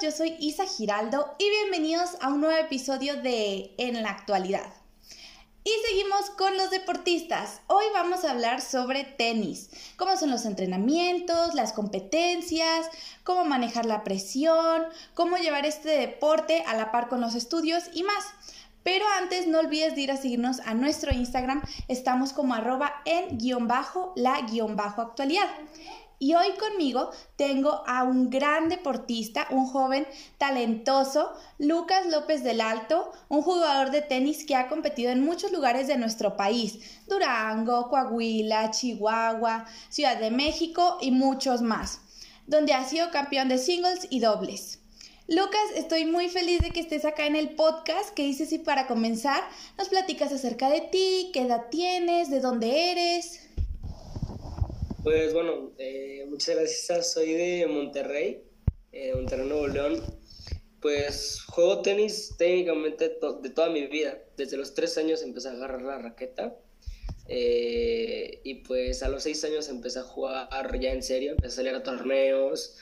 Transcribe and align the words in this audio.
yo 0.00 0.12
soy 0.12 0.36
Isa 0.38 0.64
Giraldo 0.64 1.34
y 1.38 1.50
bienvenidos 1.50 2.10
a 2.20 2.28
un 2.28 2.40
nuevo 2.40 2.56
episodio 2.56 3.20
de 3.20 3.74
En 3.78 4.00
la 4.02 4.10
actualidad. 4.10 4.72
Y 5.64 5.70
seguimos 5.88 6.30
con 6.30 6.56
los 6.56 6.70
deportistas. 6.70 7.62
Hoy 7.66 7.84
vamos 7.92 8.24
a 8.24 8.30
hablar 8.30 8.60
sobre 8.60 9.02
tenis, 9.02 9.70
cómo 9.96 10.16
son 10.16 10.30
los 10.30 10.44
entrenamientos, 10.44 11.54
las 11.54 11.72
competencias, 11.72 12.86
cómo 13.24 13.44
manejar 13.44 13.86
la 13.86 14.04
presión, 14.04 14.84
cómo 15.14 15.36
llevar 15.36 15.66
este 15.66 15.88
deporte 15.88 16.62
a 16.68 16.76
la 16.76 16.92
par 16.92 17.08
con 17.08 17.20
los 17.20 17.34
estudios 17.34 17.84
y 17.92 18.04
más. 18.04 18.24
Pero 18.84 19.04
antes 19.18 19.48
no 19.48 19.58
olvides 19.58 19.96
de 19.96 20.02
ir 20.02 20.12
a 20.12 20.16
seguirnos 20.16 20.60
a 20.60 20.74
nuestro 20.74 21.12
Instagram, 21.12 21.62
estamos 21.88 22.32
como 22.32 22.54
arroba 22.54 23.02
en 23.04 23.36
guion 23.36 23.66
bajo 23.66 24.12
la 24.14 24.40
guion 24.42 24.76
bajo 24.76 25.02
actualidad. 25.02 25.48
Y 26.20 26.34
hoy 26.34 26.52
conmigo 26.58 27.10
tengo 27.36 27.84
a 27.86 28.02
un 28.02 28.28
gran 28.28 28.68
deportista, 28.68 29.46
un 29.50 29.66
joven 29.66 30.04
talentoso, 30.36 31.32
Lucas 31.58 32.06
López 32.06 32.42
del 32.42 32.60
Alto, 32.60 33.12
un 33.28 33.42
jugador 33.42 33.92
de 33.92 34.02
tenis 34.02 34.44
que 34.44 34.56
ha 34.56 34.66
competido 34.66 35.12
en 35.12 35.24
muchos 35.24 35.52
lugares 35.52 35.86
de 35.86 35.96
nuestro 35.96 36.36
país, 36.36 36.80
Durango, 37.06 37.88
Coahuila, 37.88 38.72
Chihuahua, 38.72 39.66
Ciudad 39.90 40.18
de 40.18 40.32
México 40.32 40.98
y 41.00 41.12
muchos 41.12 41.62
más, 41.62 42.00
donde 42.48 42.72
ha 42.72 42.84
sido 42.84 43.12
campeón 43.12 43.48
de 43.48 43.58
singles 43.58 44.08
y 44.10 44.18
dobles. 44.18 44.80
Lucas, 45.28 45.60
estoy 45.76 46.04
muy 46.04 46.28
feliz 46.30 46.60
de 46.62 46.70
que 46.70 46.80
estés 46.80 47.04
acá 47.04 47.26
en 47.26 47.36
el 47.36 47.50
podcast. 47.50 48.14
¿Qué 48.14 48.24
dices 48.24 48.50
y 48.52 48.58
para 48.58 48.86
comenzar 48.86 49.44
nos 49.76 49.88
platicas 49.88 50.32
acerca 50.32 50.68
de 50.70 50.80
ti, 50.80 51.30
qué 51.32 51.42
edad 51.42 51.66
tienes, 51.70 52.30
de 52.30 52.40
dónde 52.40 52.90
eres? 52.90 53.47
Pues 55.08 55.32
bueno, 55.32 55.72
eh, 55.78 56.26
muchas 56.28 56.54
gracias. 56.54 57.14
Soy 57.14 57.32
de 57.32 57.66
Monterrey, 57.66 58.42
eh, 58.92 59.14
Monterrey, 59.14 59.48
Nuevo 59.48 59.66
León. 59.66 60.02
Pues 60.82 61.40
juego 61.44 61.80
tenis 61.80 62.34
técnicamente 62.36 63.16
de 63.42 63.48
toda 63.48 63.70
mi 63.70 63.86
vida. 63.86 64.18
Desde 64.36 64.58
los 64.58 64.74
tres 64.74 64.98
años 64.98 65.22
empecé 65.22 65.48
a 65.48 65.52
agarrar 65.52 65.80
la 65.80 65.96
raqueta. 65.96 66.58
Eh, 67.26 68.42
y 68.44 68.56
pues 68.56 69.02
a 69.02 69.08
los 69.08 69.22
seis 69.22 69.42
años 69.44 69.70
empecé 69.70 70.00
a 70.00 70.02
jugar 70.02 70.78
ya 70.78 70.92
en 70.92 71.02
serio, 71.02 71.30
empecé 71.30 71.54
a 71.54 71.56
salir 71.56 71.74
a 71.74 71.82
torneos. 71.82 72.76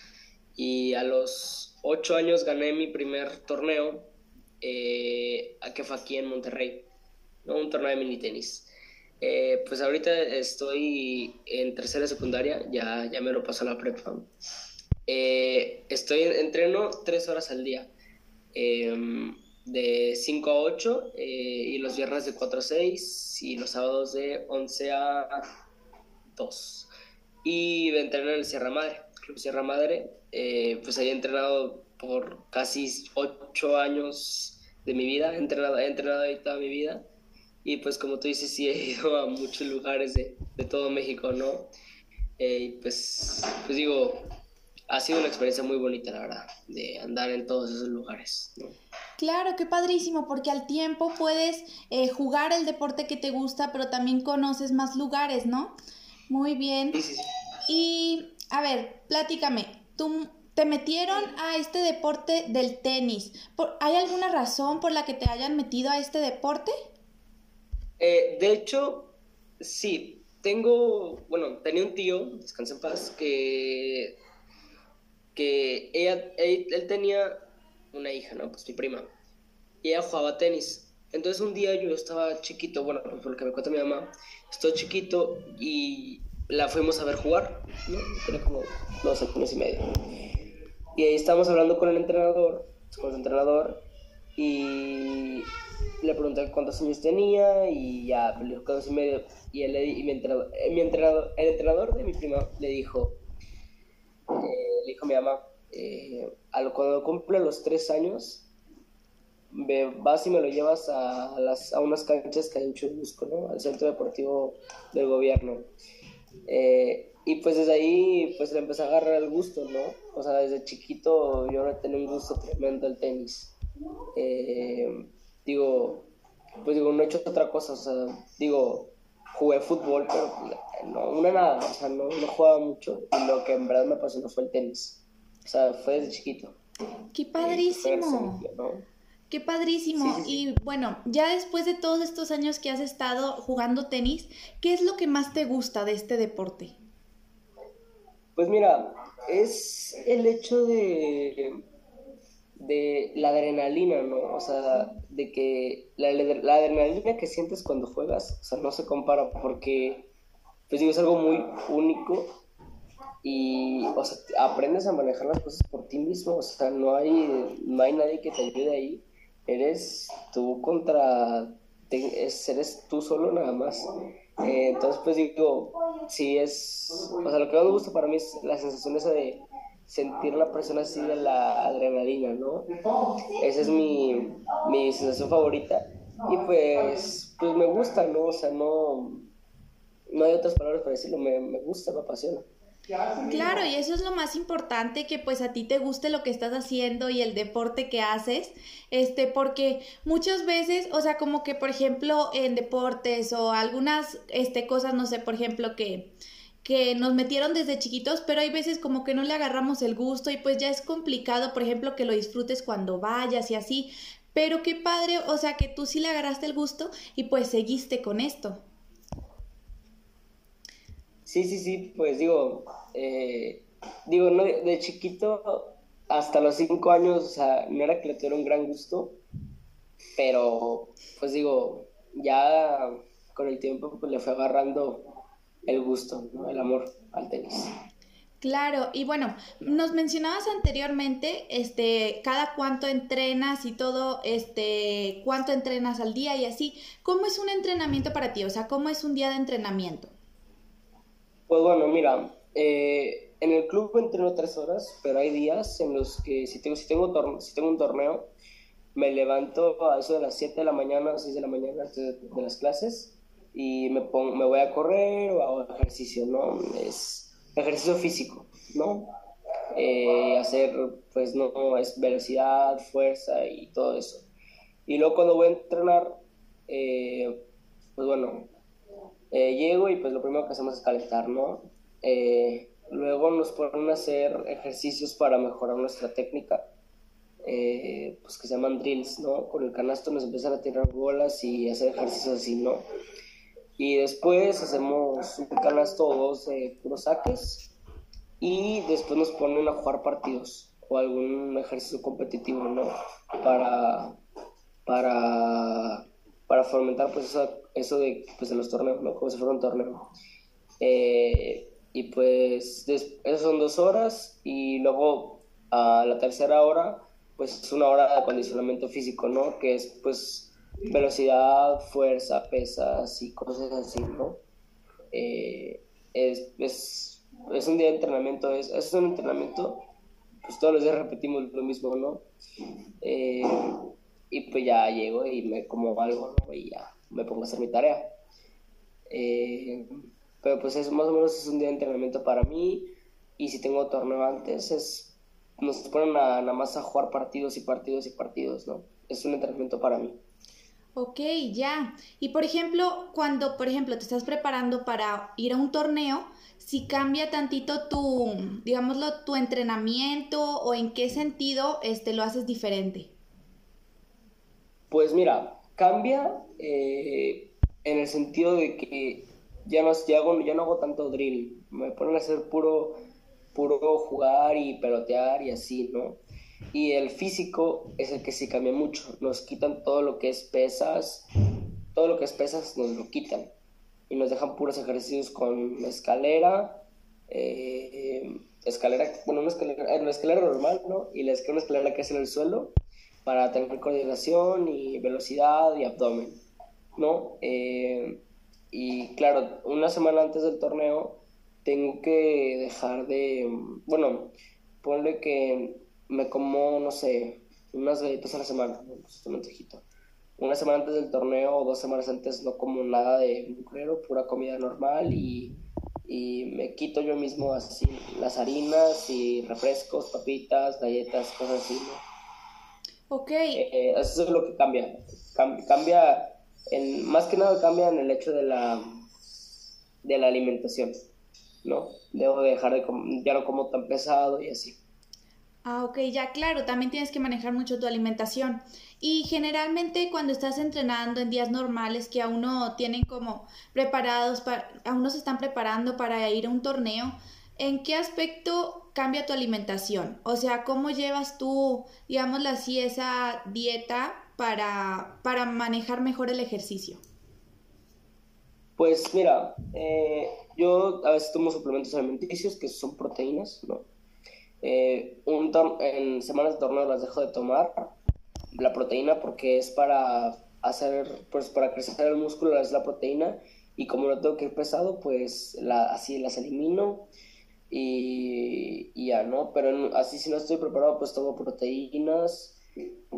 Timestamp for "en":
6.17-6.27, 11.47-11.75, 28.31-28.37, 47.31-47.44, 72.75-72.81, 112.66-112.75, 133.55-133.69, 202.32-202.55, 253.41-253.53, 255.81-255.95, 360.72-360.94, 367.84-367.98, 392.11-392.19, 426.70-427.05, 427.88-427.99, 441.20-441.29, 447.58-447.82, 465.81-466.22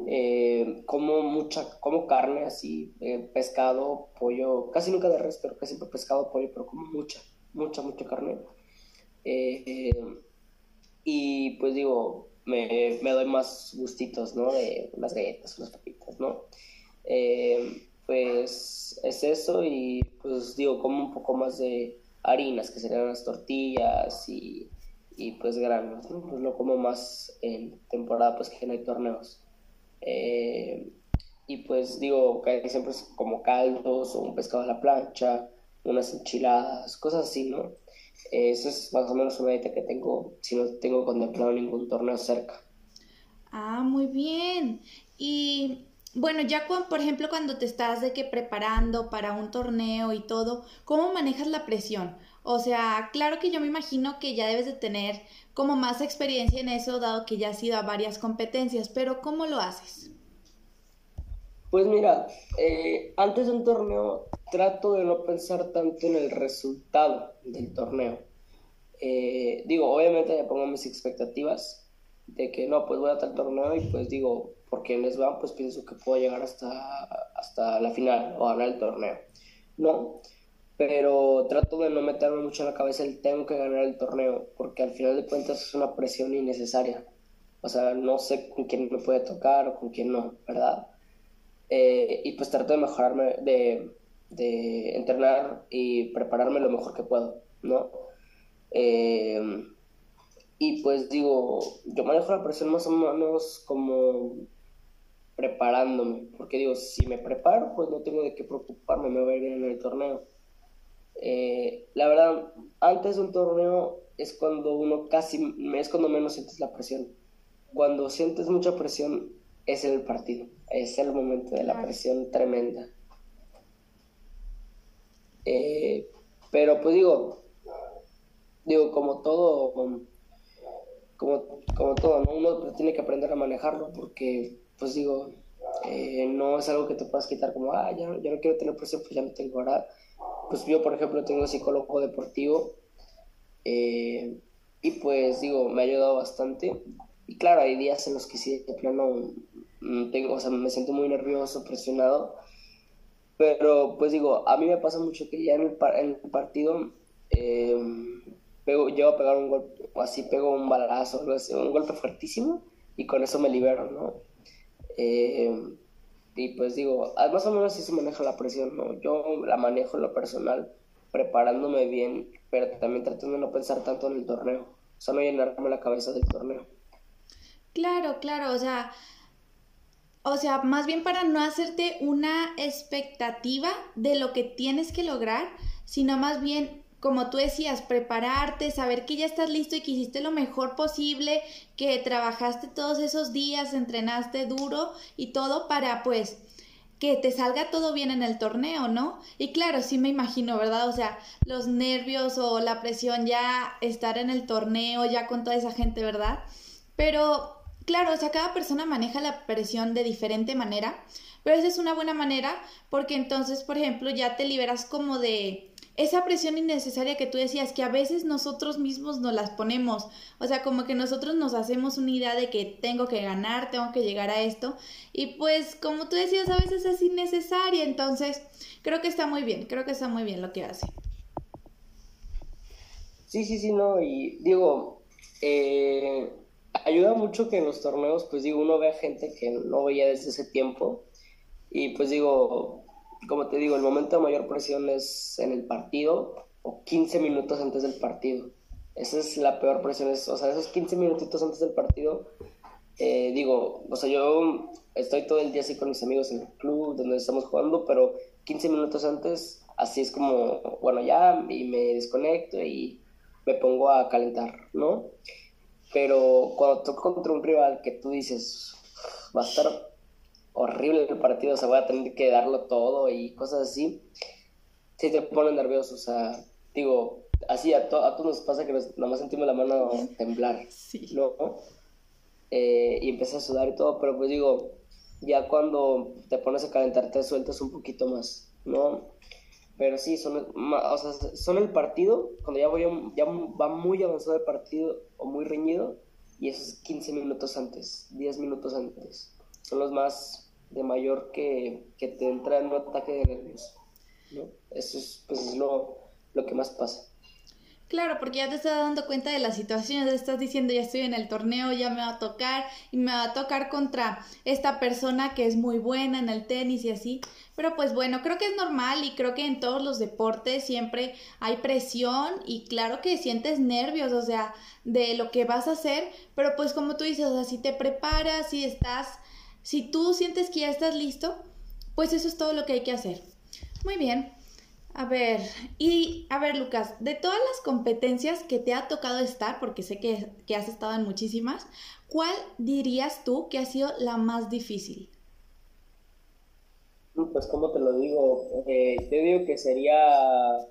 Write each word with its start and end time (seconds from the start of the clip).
eh, 0.06 0.82
como 0.86 1.22
mucha, 1.22 1.78
como 1.80 2.06
carne, 2.06 2.44
así, 2.44 2.94
eh, 3.00 3.30
pescado, 3.32 4.08
pollo, 4.18 4.70
casi 4.70 4.90
nunca 4.90 5.08
de 5.08 5.18
res, 5.18 5.38
pero 5.40 5.56
casi 5.56 5.76
pescado, 5.76 6.32
pollo, 6.32 6.50
pero 6.52 6.66
como 6.66 6.86
mucha, 6.86 7.20
mucha, 7.54 7.82
mucha 7.82 8.04
carne. 8.04 8.38
Eh, 9.24 9.90
y 11.10 11.52
pues 11.52 11.74
digo, 11.74 12.28
me, 12.44 12.98
me 13.00 13.12
doy 13.12 13.24
más 13.24 13.74
gustitos, 13.78 14.36
¿no? 14.36 14.52
De 14.52 14.90
las 14.98 15.14
galletas, 15.14 15.58
las 15.58 15.70
papitas, 15.70 16.20
¿no? 16.20 16.42
Eh, 17.04 17.82
pues 18.04 19.00
es 19.02 19.24
eso 19.24 19.64
y 19.64 20.04
pues 20.20 20.54
digo, 20.56 20.82
como 20.82 21.06
un 21.06 21.14
poco 21.14 21.32
más 21.32 21.56
de 21.56 21.98
harinas, 22.22 22.70
que 22.70 22.80
serían 22.80 23.06
las 23.08 23.24
tortillas 23.24 24.28
y, 24.28 24.68
y 25.16 25.32
pues 25.32 25.56
granos, 25.56 26.10
¿no? 26.10 26.20
Pues 26.20 26.42
lo 26.42 26.58
como 26.58 26.76
más 26.76 27.38
en 27.40 27.80
temporada, 27.88 28.36
pues 28.36 28.50
que 28.50 28.66
no 28.66 28.74
hay 28.74 28.84
torneos. 28.84 29.40
Eh, 30.02 30.92
y 31.46 31.56
pues 31.68 32.00
digo, 32.00 32.42
siempre 32.66 32.90
es 32.90 33.10
como 33.16 33.42
caldos 33.42 34.14
o 34.14 34.20
un 34.20 34.34
pescado 34.34 34.64
a 34.64 34.66
la 34.66 34.82
plancha, 34.82 35.48
unas 35.84 36.12
enchiladas, 36.12 36.98
cosas 36.98 37.30
así, 37.30 37.48
¿no? 37.48 37.72
Eso 38.30 38.68
es 38.68 38.92
más 38.92 39.10
o 39.10 39.14
menos 39.14 39.40
una 39.40 39.54
idea 39.54 39.72
que 39.72 39.82
tengo 39.82 40.34
si 40.42 40.56
no 40.56 40.66
tengo 40.80 41.04
contemplado 41.04 41.52
ningún 41.52 41.88
torneo 41.88 42.18
cerca. 42.18 42.62
Ah, 43.50 43.82
muy 43.82 44.06
bien. 44.06 44.82
Y 45.16 45.86
bueno, 46.14 46.42
ya 46.42 46.66
por 46.66 47.00
ejemplo 47.00 47.28
cuando 47.28 47.58
te 47.58 47.64
estás 47.64 48.00
de 48.00 48.12
que 48.12 48.24
preparando 48.24 49.10
para 49.10 49.32
un 49.32 49.50
torneo 49.50 50.12
y 50.12 50.20
todo, 50.20 50.64
¿cómo 50.84 51.12
manejas 51.12 51.46
la 51.46 51.64
presión? 51.66 52.16
O 52.42 52.58
sea, 52.58 53.10
claro 53.12 53.38
que 53.40 53.50
yo 53.50 53.60
me 53.60 53.66
imagino 53.66 54.18
que 54.18 54.34
ya 54.34 54.46
debes 54.46 54.66
de 54.66 54.72
tener 54.72 55.22
como 55.54 55.76
más 55.76 56.00
experiencia 56.00 56.60
en 56.60 56.68
eso, 56.68 56.98
dado 56.98 57.26
que 57.26 57.36
ya 57.36 57.50
has 57.50 57.62
ido 57.62 57.76
a 57.76 57.82
varias 57.82 58.18
competencias, 58.18 58.88
pero 58.88 59.20
¿cómo 59.20 59.46
lo 59.46 59.58
haces? 59.58 60.10
Pues 61.70 61.86
mira, 61.86 62.26
eh, 62.56 63.12
antes 63.16 63.46
de 63.46 63.52
un 63.52 63.64
torneo 63.64 64.26
trato 64.50 64.94
de 64.94 65.04
no 65.04 65.24
pensar 65.24 65.70
tanto 65.72 66.06
en 66.06 66.16
el 66.16 66.30
resultado 66.30 67.34
del 67.44 67.74
torneo. 67.74 68.20
Eh, 69.00 69.64
digo, 69.66 69.94
obviamente 69.94 70.34
me 70.36 70.48
pongo 70.48 70.66
mis 70.66 70.86
expectativas 70.86 71.86
de 72.26 72.50
que 72.50 72.66
no, 72.66 72.86
pues 72.86 72.98
voy 73.00 73.10
a 73.10 73.18
tal 73.18 73.34
torneo 73.34 73.76
y 73.76 73.80
pues 73.90 74.08
digo, 74.08 74.54
por 74.70 74.82
quienes 74.82 75.18
van, 75.18 75.38
pues 75.40 75.52
pienso 75.52 75.84
que 75.84 75.94
puedo 75.94 76.20
llegar 76.20 76.42
hasta, 76.42 77.04
hasta 77.36 77.80
la 77.80 77.90
final 77.90 78.36
o 78.38 78.46
ganar 78.46 78.68
el 78.68 78.78
torneo. 78.78 79.18
No, 79.76 80.22
pero 80.78 81.46
trato 81.48 81.78
de 81.78 81.90
no 81.90 82.00
meterme 82.00 82.42
mucho 82.42 82.62
en 82.62 82.70
la 82.70 82.74
cabeza 82.74 83.04
el 83.04 83.20
tengo 83.20 83.44
que 83.44 83.58
ganar 83.58 83.84
el 83.84 83.98
torneo, 83.98 84.48
porque 84.56 84.82
al 84.82 84.92
final 84.92 85.16
de 85.16 85.26
cuentas 85.26 85.62
es 85.62 85.74
una 85.74 85.94
presión 85.94 86.34
innecesaria. 86.34 87.04
O 87.60 87.68
sea, 87.68 87.92
no 87.92 88.18
sé 88.18 88.48
con 88.50 88.64
quién 88.64 88.88
me 88.90 89.02
puede 89.02 89.20
tocar 89.20 89.68
o 89.68 89.74
con 89.74 89.90
quién 89.90 90.12
no, 90.12 90.36
¿verdad? 90.46 90.86
Eh, 91.70 92.22
y 92.24 92.32
pues 92.32 92.50
trato 92.50 92.72
de 92.72 92.78
mejorarme, 92.78 93.36
de, 93.42 93.90
de, 94.30 94.96
entrenar 94.96 95.66
y 95.68 96.12
prepararme 96.14 96.60
lo 96.60 96.70
mejor 96.70 96.94
que 96.94 97.02
puedo, 97.02 97.42
¿no? 97.62 97.90
Eh, 98.70 99.66
y 100.58 100.82
pues 100.82 101.08
digo, 101.08 101.60
yo 101.84 102.04
manejo 102.04 102.32
la 102.32 102.42
presión 102.42 102.70
más 102.70 102.86
o 102.86 102.90
menos 102.90 103.62
como 103.66 104.34
preparándome, 105.36 106.28
porque 106.36 106.58
digo, 106.58 106.74
si 106.74 107.06
me 107.06 107.16
preparo, 107.16 107.74
pues 107.76 107.88
no 107.90 108.00
tengo 108.00 108.22
de 108.22 108.34
qué 108.34 108.42
preocuparme, 108.42 109.08
me 109.08 109.22
voy 109.22 109.34
a 109.34 109.36
ir 109.36 109.42
bien 109.42 109.64
en 109.64 109.70
el 109.70 109.78
torneo. 109.78 110.24
Eh, 111.20 111.88
la 111.94 112.08
verdad, 112.08 112.52
antes 112.80 113.16
de 113.16 113.22
un 113.22 113.32
torneo 113.32 114.00
es 114.16 114.36
cuando 114.36 114.74
uno 114.74 115.08
casi, 115.08 115.54
es 115.76 115.88
cuando 115.88 116.08
menos 116.08 116.32
sientes 116.32 116.58
la 116.58 116.72
presión. 116.72 117.08
Cuando 117.72 118.10
sientes 118.10 118.48
mucha 118.48 118.76
presión 118.76 119.37
es 119.68 119.84
el 119.84 120.00
partido, 120.02 120.46
es 120.70 120.98
el 120.98 121.12
momento 121.12 121.54
de 121.54 121.62
la 121.62 121.80
presión 121.82 122.30
tremenda. 122.30 122.88
Eh, 125.44 126.08
pero 126.50 126.80
pues 126.80 126.94
digo, 126.94 127.42
digo, 128.64 128.90
como 128.92 129.20
todo, 129.20 129.72
como, 131.16 131.60
como 131.76 131.94
todo, 131.94 132.22
uno 132.34 132.72
tiene 132.76 132.94
que 132.94 133.02
aprender 133.02 133.30
a 133.30 133.36
manejarlo 133.36 133.92
porque, 133.92 134.56
pues 134.78 134.94
digo, 134.94 135.30
eh, 135.84 136.26
no 136.28 136.58
es 136.58 136.68
algo 136.70 136.88
que 136.88 136.94
te 136.94 137.04
puedas 137.04 137.26
quitar 137.26 137.52
como, 137.52 137.72
ah, 137.74 137.90
ya, 137.92 138.08
ya 138.22 138.30
no 138.30 138.40
quiero 138.40 138.56
tener 138.56 138.74
presión, 138.74 139.02
pues 139.02 139.14
ya 139.14 139.22
no 139.22 139.32
tengo, 139.32 139.60
ahora 139.60 139.86
Pues 140.48 140.64
yo, 140.66 140.82
por 140.82 140.94
ejemplo, 140.94 141.24
tengo 141.24 141.46
psicólogo 141.46 142.00
deportivo 142.00 142.72
eh, 143.64 144.40
y 144.80 144.92
pues 144.92 145.42
digo, 145.42 145.68
me 145.68 145.82
ha 145.82 145.84
ayudado 145.84 146.16
bastante. 146.16 146.72
Y 147.28 147.36
claro, 147.36 147.60
hay 147.60 147.76
días 147.76 148.08
en 148.08 148.14
los 148.14 148.26
que 148.26 148.38
sí, 148.38 148.64
de 148.66 148.74
plano, 148.74 149.10
mm, 149.80 150.10
tengo, 150.10 150.34
o 150.34 150.40
sea, 150.40 150.50
me 150.50 150.70
siento 150.70 150.92
muy 150.92 151.08
nervioso, 151.08 151.62
presionado. 151.62 152.34
Pero 153.36 153.96
pues 153.98 154.10
digo, 154.12 154.48
a 154.48 154.56
mí 154.56 154.66
me 154.66 154.78
pasa 154.78 154.98
mucho 154.98 155.28
que 155.30 155.44
ya 155.44 155.54
en 155.54 155.60
el, 155.62 155.76
en 155.96 156.18
el 156.24 156.30
partido 156.30 156.90
eh, 157.30 157.78
llego 158.66 159.10
a 159.10 159.16
pegar 159.16 159.36
un 159.36 159.50
golpe, 159.50 159.90
o 159.92 160.02
así 160.02 160.24
pego 160.24 160.50
un 160.52 160.68
balazo, 160.68 161.20
un 161.20 161.70
golpe 161.70 161.92
fuertísimo 161.92 162.62
y 162.96 163.06
con 163.06 163.22
eso 163.22 163.38
me 163.38 163.48
libero, 163.48 163.90
¿no? 163.90 164.14
Eh, 164.96 165.76
y 166.34 166.48
pues 166.56 166.74
digo, 166.74 167.12
ah, 167.16 167.28
más 167.28 167.46
o 167.46 167.52
menos 167.52 167.72
así 167.72 167.82
se 167.82 167.92
maneja 167.92 168.24
la 168.24 168.36
presión, 168.36 168.76
¿no? 168.76 168.94
Yo 169.00 169.44
la 169.44 169.56
manejo 169.56 169.98
en 169.98 170.02
lo 170.02 170.14
personal, 170.14 170.72
preparándome 171.12 171.86
bien, 171.86 172.30
pero 172.50 172.68
también 172.78 173.04
tratando 173.04 173.34
de 173.36 173.40
no 173.40 173.52
pensar 173.52 173.84
tanto 173.84 174.08
en 174.08 174.16
el 174.16 174.26
torneo, 174.26 174.62
o 174.62 175.00
sea, 175.00 175.14
no 175.14 175.20
llenarme 175.20 175.68
la 175.68 175.80
cabeza 175.80 176.12
del 176.12 176.26
torneo. 176.26 176.66
Claro, 177.78 178.18
claro, 178.18 178.52
o 178.54 178.58
sea, 178.58 178.90
o 180.22 180.36
sea, 180.36 180.62
más 180.62 180.84
bien 180.86 181.04
para 181.04 181.22
no 181.22 181.40
hacerte 181.40 181.98
una 182.00 182.50
expectativa 182.56 183.70
de 183.94 184.18
lo 184.18 184.32
que 184.32 184.42
tienes 184.42 184.90
que 184.90 185.04
lograr, 185.04 185.48
sino 185.84 186.18
más 186.18 186.40
bien, 186.42 186.82
como 186.98 187.30
tú 187.30 187.36
decías, 187.36 187.80
prepararte, 187.82 188.72
saber 188.72 189.06
que 189.06 189.14
ya 189.14 189.26
estás 189.26 189.48
listo 189.48 189.76
y 189.76 189.82
que 189.82 189.92
hiciste 189.92 190.20
lo 190.20 190.32
mejor 190.32 190.74
posible, 190.74 191.40
que 191.76 191.96
trabajaste 191.98 192.66
todos 192.66 192.98
esos 192.98 193.32
días, 193.32 193.72
entrenaste 193.72 194.46
duro 194.46 194.92
y 195.16 195.28
todo 195.28 195.68
para 195.68 196.02
pues 196.02 196.38
que 196.98 197.14
te 197.14 197.30
salga 197.30 197.70
todo 197.70 197.92
bien 197.92 198.10
en 198.10 198.24
el 198.24 198.38
torneo, 198.40 198.88
¿no? 198.88 199.20
Y 199.38 199.52
claro, 199.52 199.82
sí 199.82 199.98
me 199.98 200.08
imagino, 200.08 200.58
¿verdad? 200.58 200.88
O 200.88 200.92
sea, 200.92 201.16
los 201.46 201.68
nervios 201.68 202.38
o 202.38 202.58
la 202.58 202.80
presión 202.80 203.24
ya 203.24 203.74
estar 203.80 204.18
en 204.18 204.30
el 204.30 204.46
torneo, 204.46 205.04
ya 205.04 205.28
con 205.28 205.44
toda 205.44 205.54
esa 205.54 205.70
gente, 205.70 206.02
¿verdad? 206.02 206.40
Pero 206.96 207.57
claro, 207.88 208.12
o 208.12 208.16
sea, 208.18 208.30
cada 208.30 208.52
persona 208.52 208.84
maneja 208.84 209.22
la 209.22 209.46
presión 209.46 209.94
de 209.94 210.04
diferente 210.04 210.54
manera, 210.54 211.02
pero 211.42 211.56
esa 211.56 211.68
es 211.68 211.78
una 211.78 211.94
buena 211.94 212.12
manera 212.12 212.54
porque 212.90 213.14
entonces, 213.14 213.62
por 213.64 213.78
ejemplo, 213.78 214.10
ya 214.10 214.36
te 214.36 214.44
liberas 214.44 214.84
como 214.84 215.18
de 215.18 215.70
esa 215.96 216.22
presión 216.22 216.58
innecesaria 216.58 217.16
que 217.16 217.24
tú 217.26 217.38
decías, 217.38 217.72
que 217.72 217.82
a 217.82 217.88
veces 217.88 218.24
nosotros 218.24 218.76
mismos 218.78 219.20
nos 219.20 219.32
las 219.32 219.48
ponemos, 219.48 220.06
o 220.38 220.46
sea, 220.46 220.62
como 220.62 220.84
que 220.84 220.94
nosotros 220.94 221.34
nos 221.34 221.54
hacemos 221.54 221.96
una 221.96 222.10
idea 222.10 222.34
de 222.34 222.50
que 222.50 222.66
tengo 222.66 223.08
que 223.08 223.22
ganar, 223.22 223.70
tengo 223.70 223.90
que 223.90 224.02
llegar 224.02 224.28
a 224.28 224.42
esto, 224.42 224.76
y 225.14 225.38
pues 225.38 225.74
como 225.74 226.10
tú 226.10 226.16
decías, 226.16 226.50
a 226.50 226.58
veces 226.58 226.84
es 226.84 227.00
innecesaria, 227.00 227.84
entonces 227.84 228.42
creo 228.82 229.00
que 229.00 229.08
está 229.08 229.26
muy 229.26 229.44
bien, 229.44 229.64
creo 229.64 229.86
que 229.86 229.92
está 229.92 230.08
muy 230.08 230.24
bien 230.24 230.42
lo 230.42 230.52
que 230.52 230.64
hace. 230.64 230.86
Sí, 233.24 233.46
sí, 233.46 233.58
sí, 233.58 233.72
no, 233.72 233.98
y 234.02 234.36
digo, 234.42 235.02
eh, 235.40 236.30
ayuda 236.84 237.14
mucho 237.14 237.48
que 237.48 237.58
en 237.58 237.64
los 237.64 237.80
torneos, 237.80 238.24
pues 238.30 238.42
digo, 238.42 238.60
uno 238.60 238.78
ve 238.78 238.88
a 238.88 238.94
gente 238.94 239.34
que 239.38 239.50
no 239.50 239.84
veía 239.84 240.06
desde 240.06 240.30
ese 240.30 240.44
tiempo. 240.44 241.04
Y 241.70 241.90
pues 241.90 242.10
digo, 242.10 242.84
como 243.28 243.48
te 243.48 243.56
digo, 243.58 243.76
el 243.76 243.82
momento 243.82 244.16
de 244.16 244.22
mayor 244.22 244.46
presión 244.46 244.88
es 244.88 245.38
en 245.38 245.52
el 245.52 245.64
partido 245.64 246.46
o 246.62 246.84
15 246.84 247.20
minutos 247.20 247.60
antes 247.60 247.82
del 247.82 247.94
partido. 247.94 248.50
Esa 248.94 249.18
es 249.18 249.36
la 249.36 249.60
peor 249.60 249.82
presión. 249.82 250.10
o 250.10 250.16
sea, 250.16 250.50
esos 250.50 250.68
15 250.68 250.96
minutitos 250.96 251.42
antes 251.42 251.60
del 251.60 251.70
partido, 251.70 252.26
eh, 252.98 253.30
digo, 253.32 253.84
o 253.88 253.96
sea, 253.96 254.08
yo 254.10 254.70
estoy 254.94 255.26
todo 255.26 255.38
el 255.38 255.52
día 255.52 255.60
así 255.60 255.76
con 255.76 255.88
mis 255.88 256.02
amigos 256.02 256.32
en 256.32 256.40
el 256.40 256.48
club 256.58 256.96
donde 256.96 257.16
estamos 257.16 257.44
jugando, 257.44 257.84
pero 257.84 258.14
15 258.44 258.68
minutos 258.68 259.04
antes, 259.04 259.64
así 259.76 260.00
es 260.00 260.10
como, 260.10 260.78
bueno, 260.82 261.00
ya, 261.02 261.44
y 261.48 261.64
me 261.64 261.94
desconecto 261.94 262.60
y 262.60 263.00
me 263.46 263.54
pongo 263.54 263.90
a 263.90 264.08
calentar, 264.08 264.68
¿no? 264.72 265.06
Pero 265.92 266.52
cuando 266.56 266.82
toca 266.82 267.00
contra 267.00 267.32
un 267.32 267.42
rival 267.42 267.80
que 267.82 267.92
tú 267.92 268.10
dices, 268.10 268.74
va 269.36 269.42
a 269.42 269.48
estar 269.48 269.88
horrible 270.52 271.06
el 271.08 271.18
partido, 271.18 271.54
o 271.54 271.56
sea, 271.56 271.68
voy 271.68 271.78
a 271.78 271.86
tener 271.86 272.14
que 272.14 272.30
darlo 272.30 272.62
todo 272.62 273.08
y 273.08 273.30
cosas 273.34 273.62
así, 273.62 274.02
sí 274.96 275.10
te 275.10 275.22
pone 275.22 275.52
nervioso, 275.52 275.94
o 275.94 275.98
sea, 275.98 276.44
digo, 276.74 277.28
así 277.48 277.72
a, 277.72 277.88
todos 277.88 278.24
nos 278.24 278.40
pasa 278.40 278.66
que 278.66 278.72
nos, 278.72 278.96
nada 278.98 279.10
más 279.10 279.20
sentimos 279.20 279.46
la 279.46 279.52
mano 279.52 279.90
temblar, 280.16 280.66
¿no? 281.12 281.34
Eh, 282.50 282.98
y 283.02 283.10
empieza 283.10 283.36
a 283.36 283.40
sudar 283.40 283.68
y 283.68 283.76
todo, 283.76 284.00
pero 284.00 284.16
pues 284.16 284.30
digo, 284.30 284.72
ya 285.20 285.48
cuando 285.48 286.14
te 286.28 286.38
pones 286.38 286.64
a 286.64 286.70
calentar 286.70 287.10
te 287.10 287.22
sueltas 287.22 287.60
un 287.60 287.70
poquito 287.70 288.06
más, 288.06 288.50
¿no? 288.64 289.02
Pero 289.78 289.96
sí, 289.96 290.16
son, 290.16 290.48
o 290.54 290.98
sea, 290.98 291.12
son 291.36 291.56
el 291.56 291.70
partido, 291.70 292.32
cuando 292.42 292.58
ya, 292.58 292.68
voy, 292.68 292.82
ya 293.16 293.24
va 293.24 293.68
muy 293.68 294.02
avanzado 294.02 294.36
el 294.36 294.42
partido 294.42 295.02
o 295.16 295.24
muy 295.24 295.44
reñido, 295.44 295.96
y 296.40 296.48
esos 296.48 296.80
15 296.80 297.12
minutos 297.12 297.56
antes, 297.56 298.08
10 298.10 298.38
minutos 298.38 298.74
antes, 298.74 299.32
son 299.62 299.78
los 299.78 299.92
más 299.92 300.52
de 300.70 300.82
mayor 300.82 301.30
que, 301.32 301.86
que 301.96 302.08
te 302.08 302.28
entra 302.28 302.58
en 302.58 302.66
un 302.66 302.74
ataque 302.74 303.12
de 303.12 303.24
nervios. 303.24 303.74
¿no? 304.32 304.42
Eso 304.70 304.98
es, 304.98 305.24
pues, 305.26 305.48
es 305.48 305.56
lo, 305.56 305.98
lo 306.34 306.44
que 306.44 306.54
más 306.54 306.70
pasa. 306.70 307.08
Claro, 307.88 308.18
porque 308.20 308.38
ya 308.38 308.50
te 308.50 308.56
estás 308.56 308.76
dando 308.76 309.06
cuenta 309.06 309.30
de 309.30 309.38
la 309.38 309.50
situación, 309.50 310.04
ya 310.04 310.12
estás 310.12 310.38
diciendo 310.38 310.74
ya 310.74 310.82
estoy 310.82 311.00
en 311.00 311.14
el 311.14 311.26
torneo, 311.26 311.72
ya 311.72 311.88
me 311.88 312.02
va 312.02 312.10
a 312.10 312.18
tocar 312.18 312.66
y 312.92 312.98
me 312.98 313.12
va 313.12 313.22
a 313.22 313.32
tocar 313.32 313.70
contra 313.70 314.26
esta 314.44 314.78
persona 314.78 315.32
que 315.34 315.46
es 315.46 315.56
muy 315.56 315.78
buena 315.78 316.18
en 316.18 316.28
el 316.28 316.46
tenis 316.46 316.84
y 316.84 316.90
así. 316.90 317.22
Pero 317.56 317.76
pues 317.76 317.94
bueno, 317.94 318.20
creo 318.22 318.36
que 318.36 318.48
es 318.48 318.56
normal 318.56 319.04
y 319.04 319.12
creo 319.12 319.34
que 319.34 319.46
en 319.46 319.58
todos 319.58 319.82
los 319.82 319.98
deportes 319.98 320.66
siempre 320.66 321.14
hay 321.40 321.56
presión 321.56 322.34
y 322.44 322.66
claro 322.66 323.00
que 323.00 323.16
sientes 323.16 323.58
nervios, 323.58 324.12
o 324.12 324.20
sea, 324.20 324.52
de 324.84 325.14
lo 325.14 325.30
que 325.30 325.46
vas 325.46 325.66
a 325.66 325.72
hacer, 325.72 326.12
pero 326.34 326.56
pues 326.56 326.74
como 326.74 326.98
tú 326.98 327.04
dices, 327.04 327.24
o 327.24 327.34
sea, 327.34 327.44
si 327.44 327.56
te 327.56 327.72
preparas, 327.72 328.50
si 328.50 328.66
estás, 328.66 329.08
si 329.62 329.90
tú 329.90 330.12
sientes 330.12 330.50
que 330.50 330.60
ya 330.60 330.70
estás 330.70 330.94
listo, 330.94 331.42
pues 331.94 332.12
eso 332.12 332.28
es 332.28 332.36
todo 332.36 332.52
lo 332.52 332.66
que 332.66 332.74
hay 332.74 332.82
que 332.82 332.92
hacer. 332.92 333.22
Muy 333.82 333.96
bien. 333.96 334.37
A 334.98 335.04
ver, 335.04 335.40
y 335.78 336.26
a 336.28 336.40
ver, 336.40 336.56
Lucas, 336.56 336.96
de 336.98 337.14
todas 337.14 337.38
las 337.38 337.60
competencias 337.60 338.42
que 338.42 338.58
te 338.58 338.74
ha 338.74 338.88
tocado 338.88 339.20
estar, 339.20 339.60
porque 339.60 339.84
sé 339.84 340.00
que, 340.00 340.26
que 340.44 340.56
has 340.56 340.68
estado 340.68 340.92
en 340.92 341.04
muchísimas, 341.04 341.68
¿cuál 342.08 342.34
dirías 342.58 343.22
tú 343.22 343.48
que 343.48 343.58
ha 343.58 343.64
sido 343.64 343.92
la 344.00 344.16
más 344.16 344.50
difícil? 344.50 345.08
Pues, 347.14 347.46
como 347.46 347.70
te 347.70 347.78
lo 347.78 347.96
digo? 347.96 348.64
Eh, 348.66 348.96
te 349.08 349.22
digo 349.22 349.46
que 349.46 349.56
sería 349.56 350.66